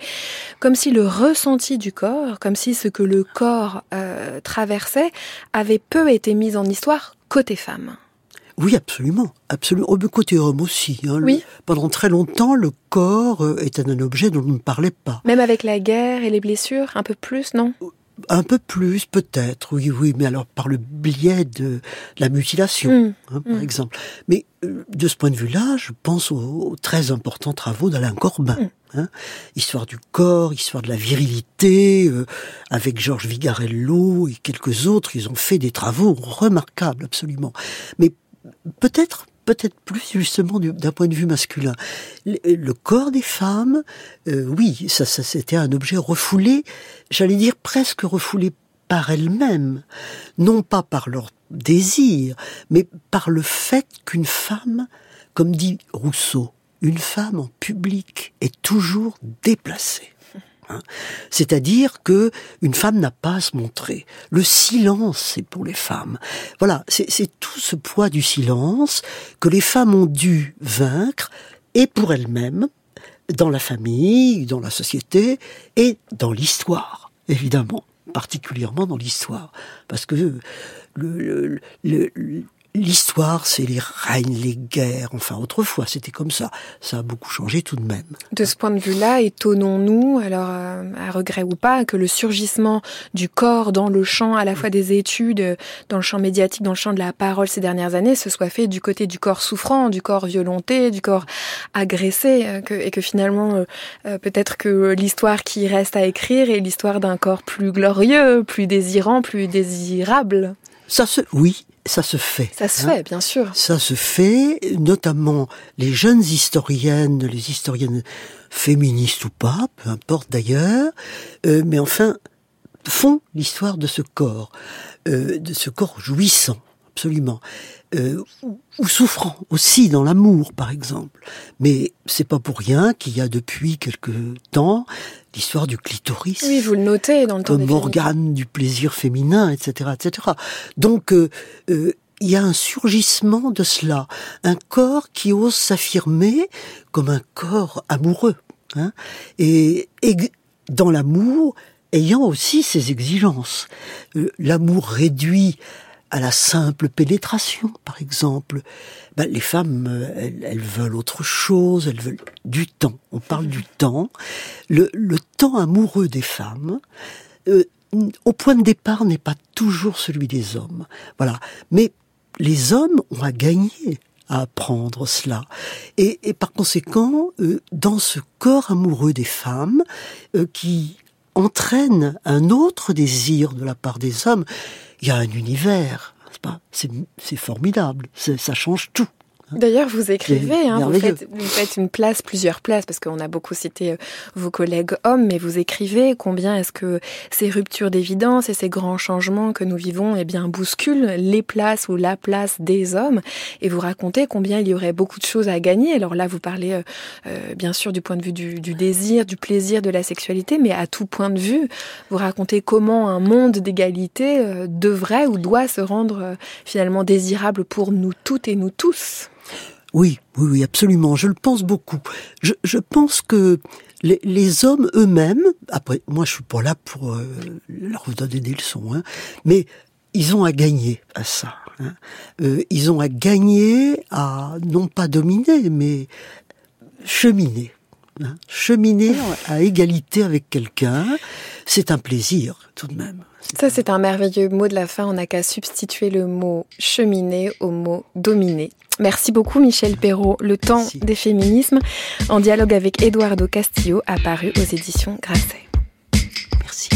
comme 0.59 0.74
si 0.74 0.89
le 0.89 1.05
ressenti 1.07 1.78
du 1.78 1.93
corps, 1.93 2.39
comme 2.39 2.55
si 2.55 2.74
ce 2.74 2.88
que 2.88 3.03
le 3.03 3.24
corps 3.24 3.84
euh, 3.93 4.39
traversait 4.41 5.12
avait 5.53 5.80
peu 5.80 6.12
été 6.12 6.34
mis 6.34 6.57
en 6.57 6.66
histoire 6.66 7.16
côté 7.30 7.55
femme. 7.55 7.95
Oui, 8.58 8.76
absolument, 8.76 9.34
absolument. 9.49 9.89
Au 9.89 9.97
côté 9.97 10.38
homme 10.38 10.62
aussi. 10.62 10.99
Hein. 11.08 11.20
Oui. 11.22 11.38
Le, 11.38 11.64
pendant 11.66 11.89
très 11.89 12.10
longtemps, 12.10 12.56
le 12.56 12.72
corps 12.89 13.43
euh, 13.43 13.58
était 13.62 13.89
un 13.89 13.99
objet 13.99 14.30
dont 14.30 14.43
on 14.45 14.54
ne 14.54 14.58
parlait 14.58 14.91
pas. 14.91 15.22
Même 15.26 15.39
avec 15.39 15.64
la 15.64 15.80
guerre 15.80 16.24
et 16.24 16.30
les 16.30 16.39
blessures, 16.39 16.91
un 16.95 17.04
peu 17.04 17.16
plus, 17.16 17.54
non? 17.54 17.74
Un 18.30 18.43
peu 18.43 18.60
plus, 18.60 19.06
peut-être, 19.06 19.74
oui, 19.74 19.89
oui, 19.89 20.14
mais 20.16 20.26
alors 20.26 20.45
par 20.45 20.68
le 20.68 20.78
biais 20.78 21.45
de 21.45 21.80
la 22.20 22.30
mutilation, 22.30 22.91
mmh, 22.91 23.14
hein, 23.32 23.41
par 23.41 23.56
mmh. 23.56 23.62
exemple. 23.64 23.97
Mais 24.28 24.45
euh, 24.64 24.84
de 24.89 25.08
ce 25.08 25.16
point 25.16 25.32
de 25.32 25.36
vue-là, 25.36 25.76
je 25.78 25.91
pense 26.04 26.32
aux, 26.32 26.38
aux, 26.38 26.76
très 26.76 27.12
importants 27.12 27.54
travaux 27.54 27.89
d'Alain 27.89 28.14
Corbin. 28.14 28.58
Mmh. 28.60 28.70
Hein, 28.93 29.08
histoire 29.56 29.86
du 29.86 29.97
corps, 30.12 30.52
histoire 30.52 30.84
de 30.84 30.89
la 30.89 30.97
virilité, 30.97 32.10
euh, 32.10 32.26
avec 32.70 32.99
Georges 32.99 33.26
Vigarello 33.26 34.28
et 34.28 34.34
quelques 34.34 34.86
autres, 34.86 35.16
ils 35.16 35.30
ont 35.30 35.36
fait 35.36 35.58
des 35.58 35.72
travaux 35.72 36.14
remarquables, 36.14 37.06
absolument. 37.06 37.54
Mais 37.99 38.12
peut-être 38.80 39.26
peut-être 39.46 39.80
plus 39.82 40.04
justement 40.12 40.60
d'un 40.60 40.92
point 40.92 41.08
de 41.08 41.16
vue 41.16 41.26
masculin. 41.26 41.74
Le, 42.26 42.72
corps 42.74 43.12
des 43.12 43.24
femmes, 43.24 43.84
euh, 44.28 44.46
oui, 44.46 44.86
ça, 44.88 45.04
ça 45.04 45.24
c'était 45.24 45.56
un 45.56 45.72
objet 45.72 45.98
refoulé, 45.98 46.64
j'allais 47.10 47.36
dire 47.36 47.56
presque 47.56 48.02
refoulé 48.02 48.52
par 48.88 49.10
elles-mêmes, 49.10 49.84
non 50.38 50.62
pas 50.64 50.84
par 50.84 51.10
leur 51.10 51.32
désir, 51.50 52.36
mais 52.70 52.88
par 53.10 53.30
le 53.30 53.42
fait 53.42 53.88
qu'une 54.06 54.26
femme, 54.26 54.88
comme 55.34 55.56
dit 55.56 55.80
Rousseau, 55.94 56.54
une 56.82 56.98
femme 56.98 57.39
en 57.39 57.50
public 57.60 58.34
est 58.42 58.62
toujours 58.62 59.18
déplacée. 59.44 60.14
Hein. 60.72 60.82
C'est-à-dire 61.30 62.03
que 62.03 62.32
une 62.61 62.74
femme 62.74 62.99
n'a 62.99 63.11
pas 63.11 63.36
à 63.36 63.41
se 63.41 63.55
montrer. 63.55 64.05
Le 64.30 64.43
silence, 64.43 65.19
c'est 65.19 65.41
pour 65.41 65.65
les 65.65 65.74
femmes. 65.74 66.17
Voilà, 66.59 66.84
c'est 66.88 67.39
tout 67.39 67.59
ce 67.59 67.76
poids 67.76 68.09
du 68.09 68.22
silence 68.22 69.01
que 69.39 69.49
les 69.49 69.61
femmes 69.61 69.93
ont 69.95 70.05
dû 70.05 70.55
vaincre, 70.61 71.32
et 71.74 71.88
pour 71.88 72.13
elles-mêmes, 72.13 72.67
dans 73.34 73.49
la 73.49 73.59
famille, 73.59 74.45
dans 74.45 74.59
la 74.59 74.69
société, 74.69 75.39
et 75.76 75.97
dans 76.11 76.32
l'histoire, 76.32 77.11
évidemment, 77.28 77.84
particulièrement 78.13 78.86
dans 78.86 78.97
l'histoire, 78.97 79.51
parce 79.88 80.05
que 80.05 80.39
le, 80.95 81.61
L'histoire, 82.74 83.47
c'est 83.47 83.63
les 83.63 83.80
règnes, 83.80 84.34
les 84.34 84.55
guerres. 84.55 85.09
Enfin, 85.13 85.36
autrefois, 85.36 85.86
c'était 85.88 86.11
comme 86.11 86.32
ça. 86.32 86.51
Ça 86.80 86.99
a 86.99 87.01
beaucoup 87.01 87.30
changé 87.30 87.61
tout 87.63 87.76
de 87.76 87.84
même. 87.84 88.05
De 88.32 88.45
ce 88.45 88.55
point 88.55 88.72
de 88.72 88.80
vue-là, 88.80 89.19
étonnons-nous, 89.19 90.22
alors 90.24 90.47
euh, 90.49 90.84
à 90.97 91.11
regret 91.11 91.43
ou 91.43 91.57
pas, 91.57 91.84
que 91.84 91.97
le 91.97 92.07
surgissement 92.07 92.82
du 93.13 93.28
corps 93.28 93.74
dans 93.74 93.89
le 93.89 94.05
champ, 94.05 94.36
à 94.36 94.45
la 94.45 94.55
fois 94.55 94.69
des 94.69 94.97
études, 94.97 95.57
dans 95.89 95.97
le 95.97 96.01
champ 96.01 96.17
médiatique, 96.17 96.63
dans 96.63 96.72
le 96.72 96.78
champ 96.78 96.93
de 96.93 96.99
la 96.99 97.11
parole 97.11 97.49
ces 97.49 97.59
dernières 97.59 97.93
années, 97.93 98.15
se 98.15 98.30
soit 98.30 98.49
fait 98.49 98.67
du 98.67 98.80
côté 98.80 99.05
du 99.05 99.19
corps 99.19 99.41
souffrant, 99.41 99.89
du 99.89 100.01
corps 100.01 100.26
violenté, 100.26 100.91
du 100.91 101.01
corps 101.01 101.26
agressé, 101.74 102.45
euh, 102.45 102.61
que, 102.61 102.74
et 102.74 102.89
que 102.89 103.01
finalement, 103.01 103.65
euh, 104.05 104.17
peut-être 104.17 104.55
que 104.55 104.95
l'histoire 104.97 105.43
qui 105.43 105.67
reste 105.67 105.97
à 105.97 106.05
écrire 106.05 106.49
est 106.49 106.61
l'histoire 106.61 107.01
d'un 107.01 107.17
corps 107.17 107.43
plus 107.43 107.74
glorieux, 107.74 108.45
plus 108.47 108.65
désirant, 108.65 109.22
plus 109.22 109.47
désirable. 109.47 110.55
Ça 110.88 111.05
se, 111.05 111.22
oui, 111.34 111.65
ça 111.86 112.04
se 112.04 112.18
fait. 112.18 112.52
Ça 112.58 112.68
se 112.68 112.86
hein. 112.86 112.90
fait, 112.90 113.04
bien 113.04 113.22
sûr. 113.22 113.50
Ça 113.56 113.80
se 113.80 113.94
fait, 113.94 114.60
notamment 114.78 115.48
les 115.78 115.92
jeunes 115.92 116.22
historiennes, 116.22 117.26
les 117.26 117.50
historiennes 117.50 118.04
féministes 118.50 119.26
ou 119.26 119.30
pas, 119.30 119.68
peu 119.78 119.90
importe 119.90 120.30
d'ailleurs, 120.32 120.92
euh, 121.46 121.64
mais 121.66 121.80
enfin 121.80 122.16
font 122.88 123.22
l'histoire 123.36 123.78
de 123.78 123.88
ce 123.88 124.02
corps, 124.02 124.52
euh, 125.08 125.40
de 125.40 125.54
ce 125.54 125.70
corps 125.70 126.00
jouissant, 126.00 126.58
absolument, 126.94 127.40
euh, 127.96 128.24
ou, 128.42 128.60
ou 128.80 128.88
souffrant 128.88 129.36
aussi 129.50 129.90
dans 129.90 130.04
l'amour, 130.04 130.54
par 130.54 130.72
exemple. 130.72 131.24
Mais 131.60 131.94
c'est 132.06 132.28
pas 132.28 132.40
pour 132.40 132.58
rien 132.58 132.94
qu'il 132.94 133.16
y 133.16 133.22
a 133.22 133.28
depuis 133.28 133.78
quelque 133.78 134.12
temps 134.52 134.86
l'histoire 135.36 135.68
du 135.68 135.78
clitoris 135.78 136.44
Oui, 136.44 136.62
vous 136.62 136.74
le 136.74 136.82
notez 136.82 137.28
dans 137.28 137.38
le 137.38 137.44
temps 137.44 137.58
comme 137.58 137.72
organe 137.72 138.34
du 138.34 138.46
plaisir 138.46 138.94
féminin, 138.94 139.50
etc., 139.50 139.92
etc. 139.94 140.30
Donc, 140.78 141.14
euh, 141.14 141.30
euh, 141.70 141.94
il 142.20 142.30
y 142.30 142.36
a 142.36 142.44
un 142.44 142.54
surgissement 142.54 143.52
de 143.52 143.64
cela, 143.64 144.08
un 144.44 144.56
corps 144.56 145.12
qui 145.12 145.34
ose 145.34 145.56
s'affirmer 145.56 146.50
comme 146.92 147.10
un 147.10 147.22
corps 147.34 147.84
amoureux, 147.90 148.36
hein, 148.76 148.94
et, 149.40 149.90
et 150.02 150.16
dans 150.70 150.92
l'amour 150.92 151.56
ayant 151.94 152.22
aussi 152.22 152.64
ses 152.64 152.92
exigences. 152.92 153.68
Euh, 154.16 154.32
L'amour 154.38 154.88
réduit 154.88 155.58
à 156.12 156.20
la 156.20 156.32
simple 156.32 156.89
pénétration, 156.89 157.72
par 157.86 158.01
exemple. 158.01 158.62
Ben, 159.18 159.30
les 159.30 159.39
femmes, 159.39 159.88
euh, 159.89 160.14
elles, 160.16 160.43
elles 160.43 160.59
veulent 160.59 160.95
autre 160.95 161.24
chose, 161.24 161.88
elles 161.88 162.01
veulent 162.01 162.20
du 162.45 162.68
temps. 162.68 162.99
On 163.12 163.20
parle 163.20 163.47
du 163.47 163.64
temps. 163.64 164.09
Le, 164.70 164.89
le 164.93 165.18
temps 165.38 165.57
amoureux 165.57 166.07
des 166.07 166.22
femmes, 166.22 166.80
euh, 167.47 167.64
au 168.26 168.34
point 168.34 168.55
de 168.55 168.64
départ, 168.64 169.05
n'est 169.05 169.18
pas 169.18 169.36
toujours 169.55 169.97
celui 169.97 170.28
des 170.28 170.55
hommes. 170.55 170.86
Voilà. 171.18 171.39
Mais 171.72 171.91
les 172.39 172.74
hommes 172.74 173.01
ont 173.09 173.24
à 173.24 173.32
gagner 173.32 173.99
à 174.30 174.41
apprendre 174.41 175.05
cela. 175.05 175.43
Et, 175.97 176.20
et 176.24 176.34
par 176.34 176.53
conséquent, 176.53 177.32
euh, 177.39 177.62
dans 177.72 177.99
ce 177.99 178.20
corps 178.39 178.72
amoureux 178.72 179.14
des 179.14 179.26
femmes, 179.26 179.84
euh, 180.36 180.45
qui 180.53 180.95
entraîne 181.36 182.18
un 182.26 182.49
autre 182.49 182.93
désir 182.93 183.53
de 183.53 183.64
la 183.64 183.76
part 183.76 183.99
des 183.99 184.28
hommes, 184.28 184.45
il 185.02 185.08
y 185.08 185.12
a 185.12 185.16
un 185.16 185.30
univers. 185.30 186.16
c'est 186.32 186.41
pas? 186.41 186.60
C'est 186.72 186.91
c'est 187.18 187.36
formidable. 187.36 188.08
Ça 188.14 188.54
change 188.54 188.89
tout. 188.93 189.08
D'ailleurs, 189.52 189.88
vous 189.88 190.12
écrivez, 190.12 190.68
hein, 190.68 190.80
vous, 190.80 190.99
faites, 190.99 191.28
vous 191.32 191.45
faites 191.45 191.78
une 191.78 191.89
place, 191.89 192.22
plusieurs 192.22 192.62
places, 192.62 192.86
parce 192.86 192.99
qu'on 192.99 193.20
a 193.20 193.28
beaucoup 193.28 193.54
cité 193.54 193.93
euh, 193.93 193.97
vos 194.36 194.52
collègues 194.52 194.91
hommes, 195.04 195.26
mais 195.26 195.38
vous 195.38 195.58
écrivez 195.58 196.16
combien 196.16 196.56
est-ce 196.56 196.72
que 196.72 196.99
ces 197.30 197.49
ruptures 197.49 197.91
d'évidence 197.91 198.49
et 198.49 198.54
ces 198.54 198.70
grands 198.70 198.97
changements 198.97 199.54
que 199.54 199.64
nous 199.64 199.78
vivons 199.78 200.16
eh 200.16 200.26
bien, 200.26 200.47
bousculent 200.47 201.16
les 201.18 201.41
places 201.41 201.88
ou 201.89 201.95
la 201.95 202.18
place 202.18 202.58
des 202.60 202.95
hommes, 202.95 203.22
et 203.62 203.70
vous 203.70 203.80
racontez 203.80 204.28
combien 204.28 204.60
il 204.60 204.68
y 204.68 204.74
aurait 204.74 204.93
beaucoup 204.93 205.20
de 205.20 205.26
choses 205.26 205.49
à 205.49 205.60
gagner. 205.60 205.93
Alors 205.93 206.16
là, 206.16 206.28
vous 206.28 206.39
parlez 206.39 206.74
euh, 206.74 206.82
euh, 207.28 207.56
bien 207.56 207.74
sûr 207.74 207.91
du 207.91 208.02
point 208.02 208.16
de 208.16 208.24
vue 208.24 208.34
du, 208.34 208.56
du 208.56 208.74
désir, 208.74 209.26
du 209.26 209.38
plaisir, 209.38 209.82
de 209.82 209.89
la 209.89 210.04
sexualité, 210.04 210.58
mais 210.58 210.72
à 210.72 210.88
tout 210.88 211.06
point 211.06 211.30
de 211.30 211.39
vue, 211.39 211.68
vous 212.10 212.18
racontez 212.18 212.62
comment 212.62 213.10
un 213.10 213.20
monde 213.20 213.58
d'égalité 213.58 214.39
euh, 214.39 214.68
devrait 214.68 215.26
ou 215.26 215.38
doit 215.38 215.68
se 215.68 215.82
rendre 215.82 216.22
euh, 216.22 216.36
finalement 216.66 217.04
désirable 217.04 217.66
pour 217.66 217.91
nous 217.91 218.12
toutes 218.24 218.47
et 218.47 218.56
nous 218.56 218.70
tous. 218.70 219.30
Oui, 219.94 220.20
oui, 220.38 220.48
oui, 220.52 220.64
absolument. 220.64 221.16
Je 221.16 221.28
le 221.28 221.34
pense 221.34 221.64
beaucoup. 221.64 222.00
Je, 222.42 222.78
pense 222.78 223.22
que 223.22 223.60
les, 224.04 224.20
les 224.24 224.64
hommes 224.66 224.89
eux-mêmes, 224.96 225.44
après, 225.70 226.02
moi 226.08 226.24
je 226.26 226.34
suis 226.36 226.44
pas 226.44 226.62
là 226.62 226.76
pour 226.76 227.14
euh, 227.14 227.26
leur 227.68 228.06
donner 228.16 228.39
des 228.39 228.54
leçons, 228.54 228.94
hein, 228.94 229.04
mais 229.44 229.66
ils 230.14 230.36
ont 230.36 230.44
à 230.46 230.52
gagner 230.54 231.02
à 231.16 231.24
ça. 231.24 231.56
hein. 231.80 231.94
Euh, 232.42 232.62
ils 232.70 232.92
ont 232.92 233.00
à 233.02 233.10
gagner 233.10 234.04
à 234.12 234.56
non 234.66 234.88
pas 234.88 235.08
dominer, 235.08 235.70
mais 235.70 236.08
cheminer. 237.04 237.72
Hein. 238.24 238.36
Cheminer 238.47 239.16
à 239.47 239.62
égalité 239.62 240.24
avec 240.24 240.49
quelqu'un, 240.49 241.05
c'est 241.66 241.91
un 241.91 241.97
plaisir 241.97 242.70
tout 242.76 242.88
de 242.88 242.95
même. 242.95 243.24
Ça, 243.59 243.70
c'est 243.70 243.89
un 243.89 243.97
merveilleux 243.97 244.49
mot 244.49 244.68
de 244.68 244.76
la 244.76 244.88
fin. 244.88 245.05
On 245.05 245.14
n'a 245.14 245.28
qu'à 245.28 245.43
substituer 245.43 246.09
le 246.09 246.28
mot 246.28 246.66
cheminer 246.80 247.51
au 247.59 247.72
mot 247.72 248.05
dominer. 248.16 248.72
Merci 248.99 249.32
beaucoup, 249.32 249.59
Michel 249.59 249.97
Perrault. 249.97 250.38
Le 250.39 250.57
temps 250.57 250.78
Merci. 250.78 250.99
des 250.99 251.16
féminismes, 251.16 251.80
en 252.30 252.39
dialogue 252.39 252.74
avec 252.74 253.01
Eduardo 253.01 253.47
Castillo, 253.47 254.01
apparu 254.05 254.53
aux 254.57 254.76
éditions 254.76 255.18
Grasset. 255.22 255.68
Merci. 256.59 256.89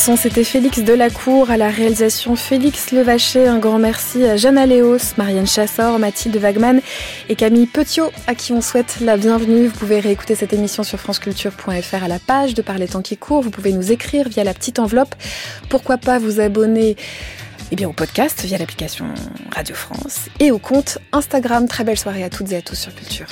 C'était 0.00 0.44
Félix 0.44 0.78
Delacour, 0.78 1.50
à 1.50 1.58
la 1.58 1.68
réalisation 1.68 2.34
Félix 2.34 2.90
Levaché. 2.90 3.46
Un 3.46 3.58
grand 3.58 3.78
merci 3.78 4.24
à 4.24 4.38
Jeanne 4.38 4.56
Aléos, 4.56 5.14
Marianne 5.18 5.46
Chassor, 5.46 5.98
Mathilde 5.98 6.36
Wagman 6.36 6.80
et 7.28 7.36
Camille 7.36 7.66
Petiot, 7.66 8.10
à 8.26 8.34
qui 8.34 8.52
on 8.52 8.62
souhaite 8.62 9.00
la 9.02 9.18
bienvenue. 9.18 9.66
Vous 9.66 9.78
pouvez 9.78 10.00
réécouter 10.00 10.34
cette 10.34 10.54
émission 10.54 10.84
sur 10.84 10.98
franceculture.fr 10.98 12.02
à 12.02 12.08
la 12.08 12.18
page 12.18 12.54
de 12.54 12.62
Par 12.62 12.78
les 12.78 12.88
temps 12.88 13.02
qui 13.02 13.18
courent. 13.18 13.42
Vous 13.42 13.50
pouvez 13.50 13.72
nous 13.72 13.92
écrire 13.92 14.26
via 14.28 14.42
la 14.42 14.54
petite 14.54 14.78
enveloppe. 14.78 15.14
Pourquoi 15.68 15.98
pas 15.98 16.18
vous 16.18 16.40
abonner 16.40 16.96
eh 17.70 17.76
bien, 17.76 17.88
au 17.88 17.92
podcast 17.92 18.42
via 18.42 18.56
l'application 18.56 19.04
Radio 19.54 19.74
France 19.74 20.28
et 20.40 20.50
au 20.50 20.58
compte 20.58 20.98
Instagram. 21.12 21.68
Très 21.68 21.84
belle 21.84 21.98
soirée 21.98 22.24
à 22.24 22.30
toutes 22.30 22.50
et 22.52 22.56
à 22.56 22.62
tous 22.62 22.74
sur 22.74 22.94
Culture. 22.94 23.26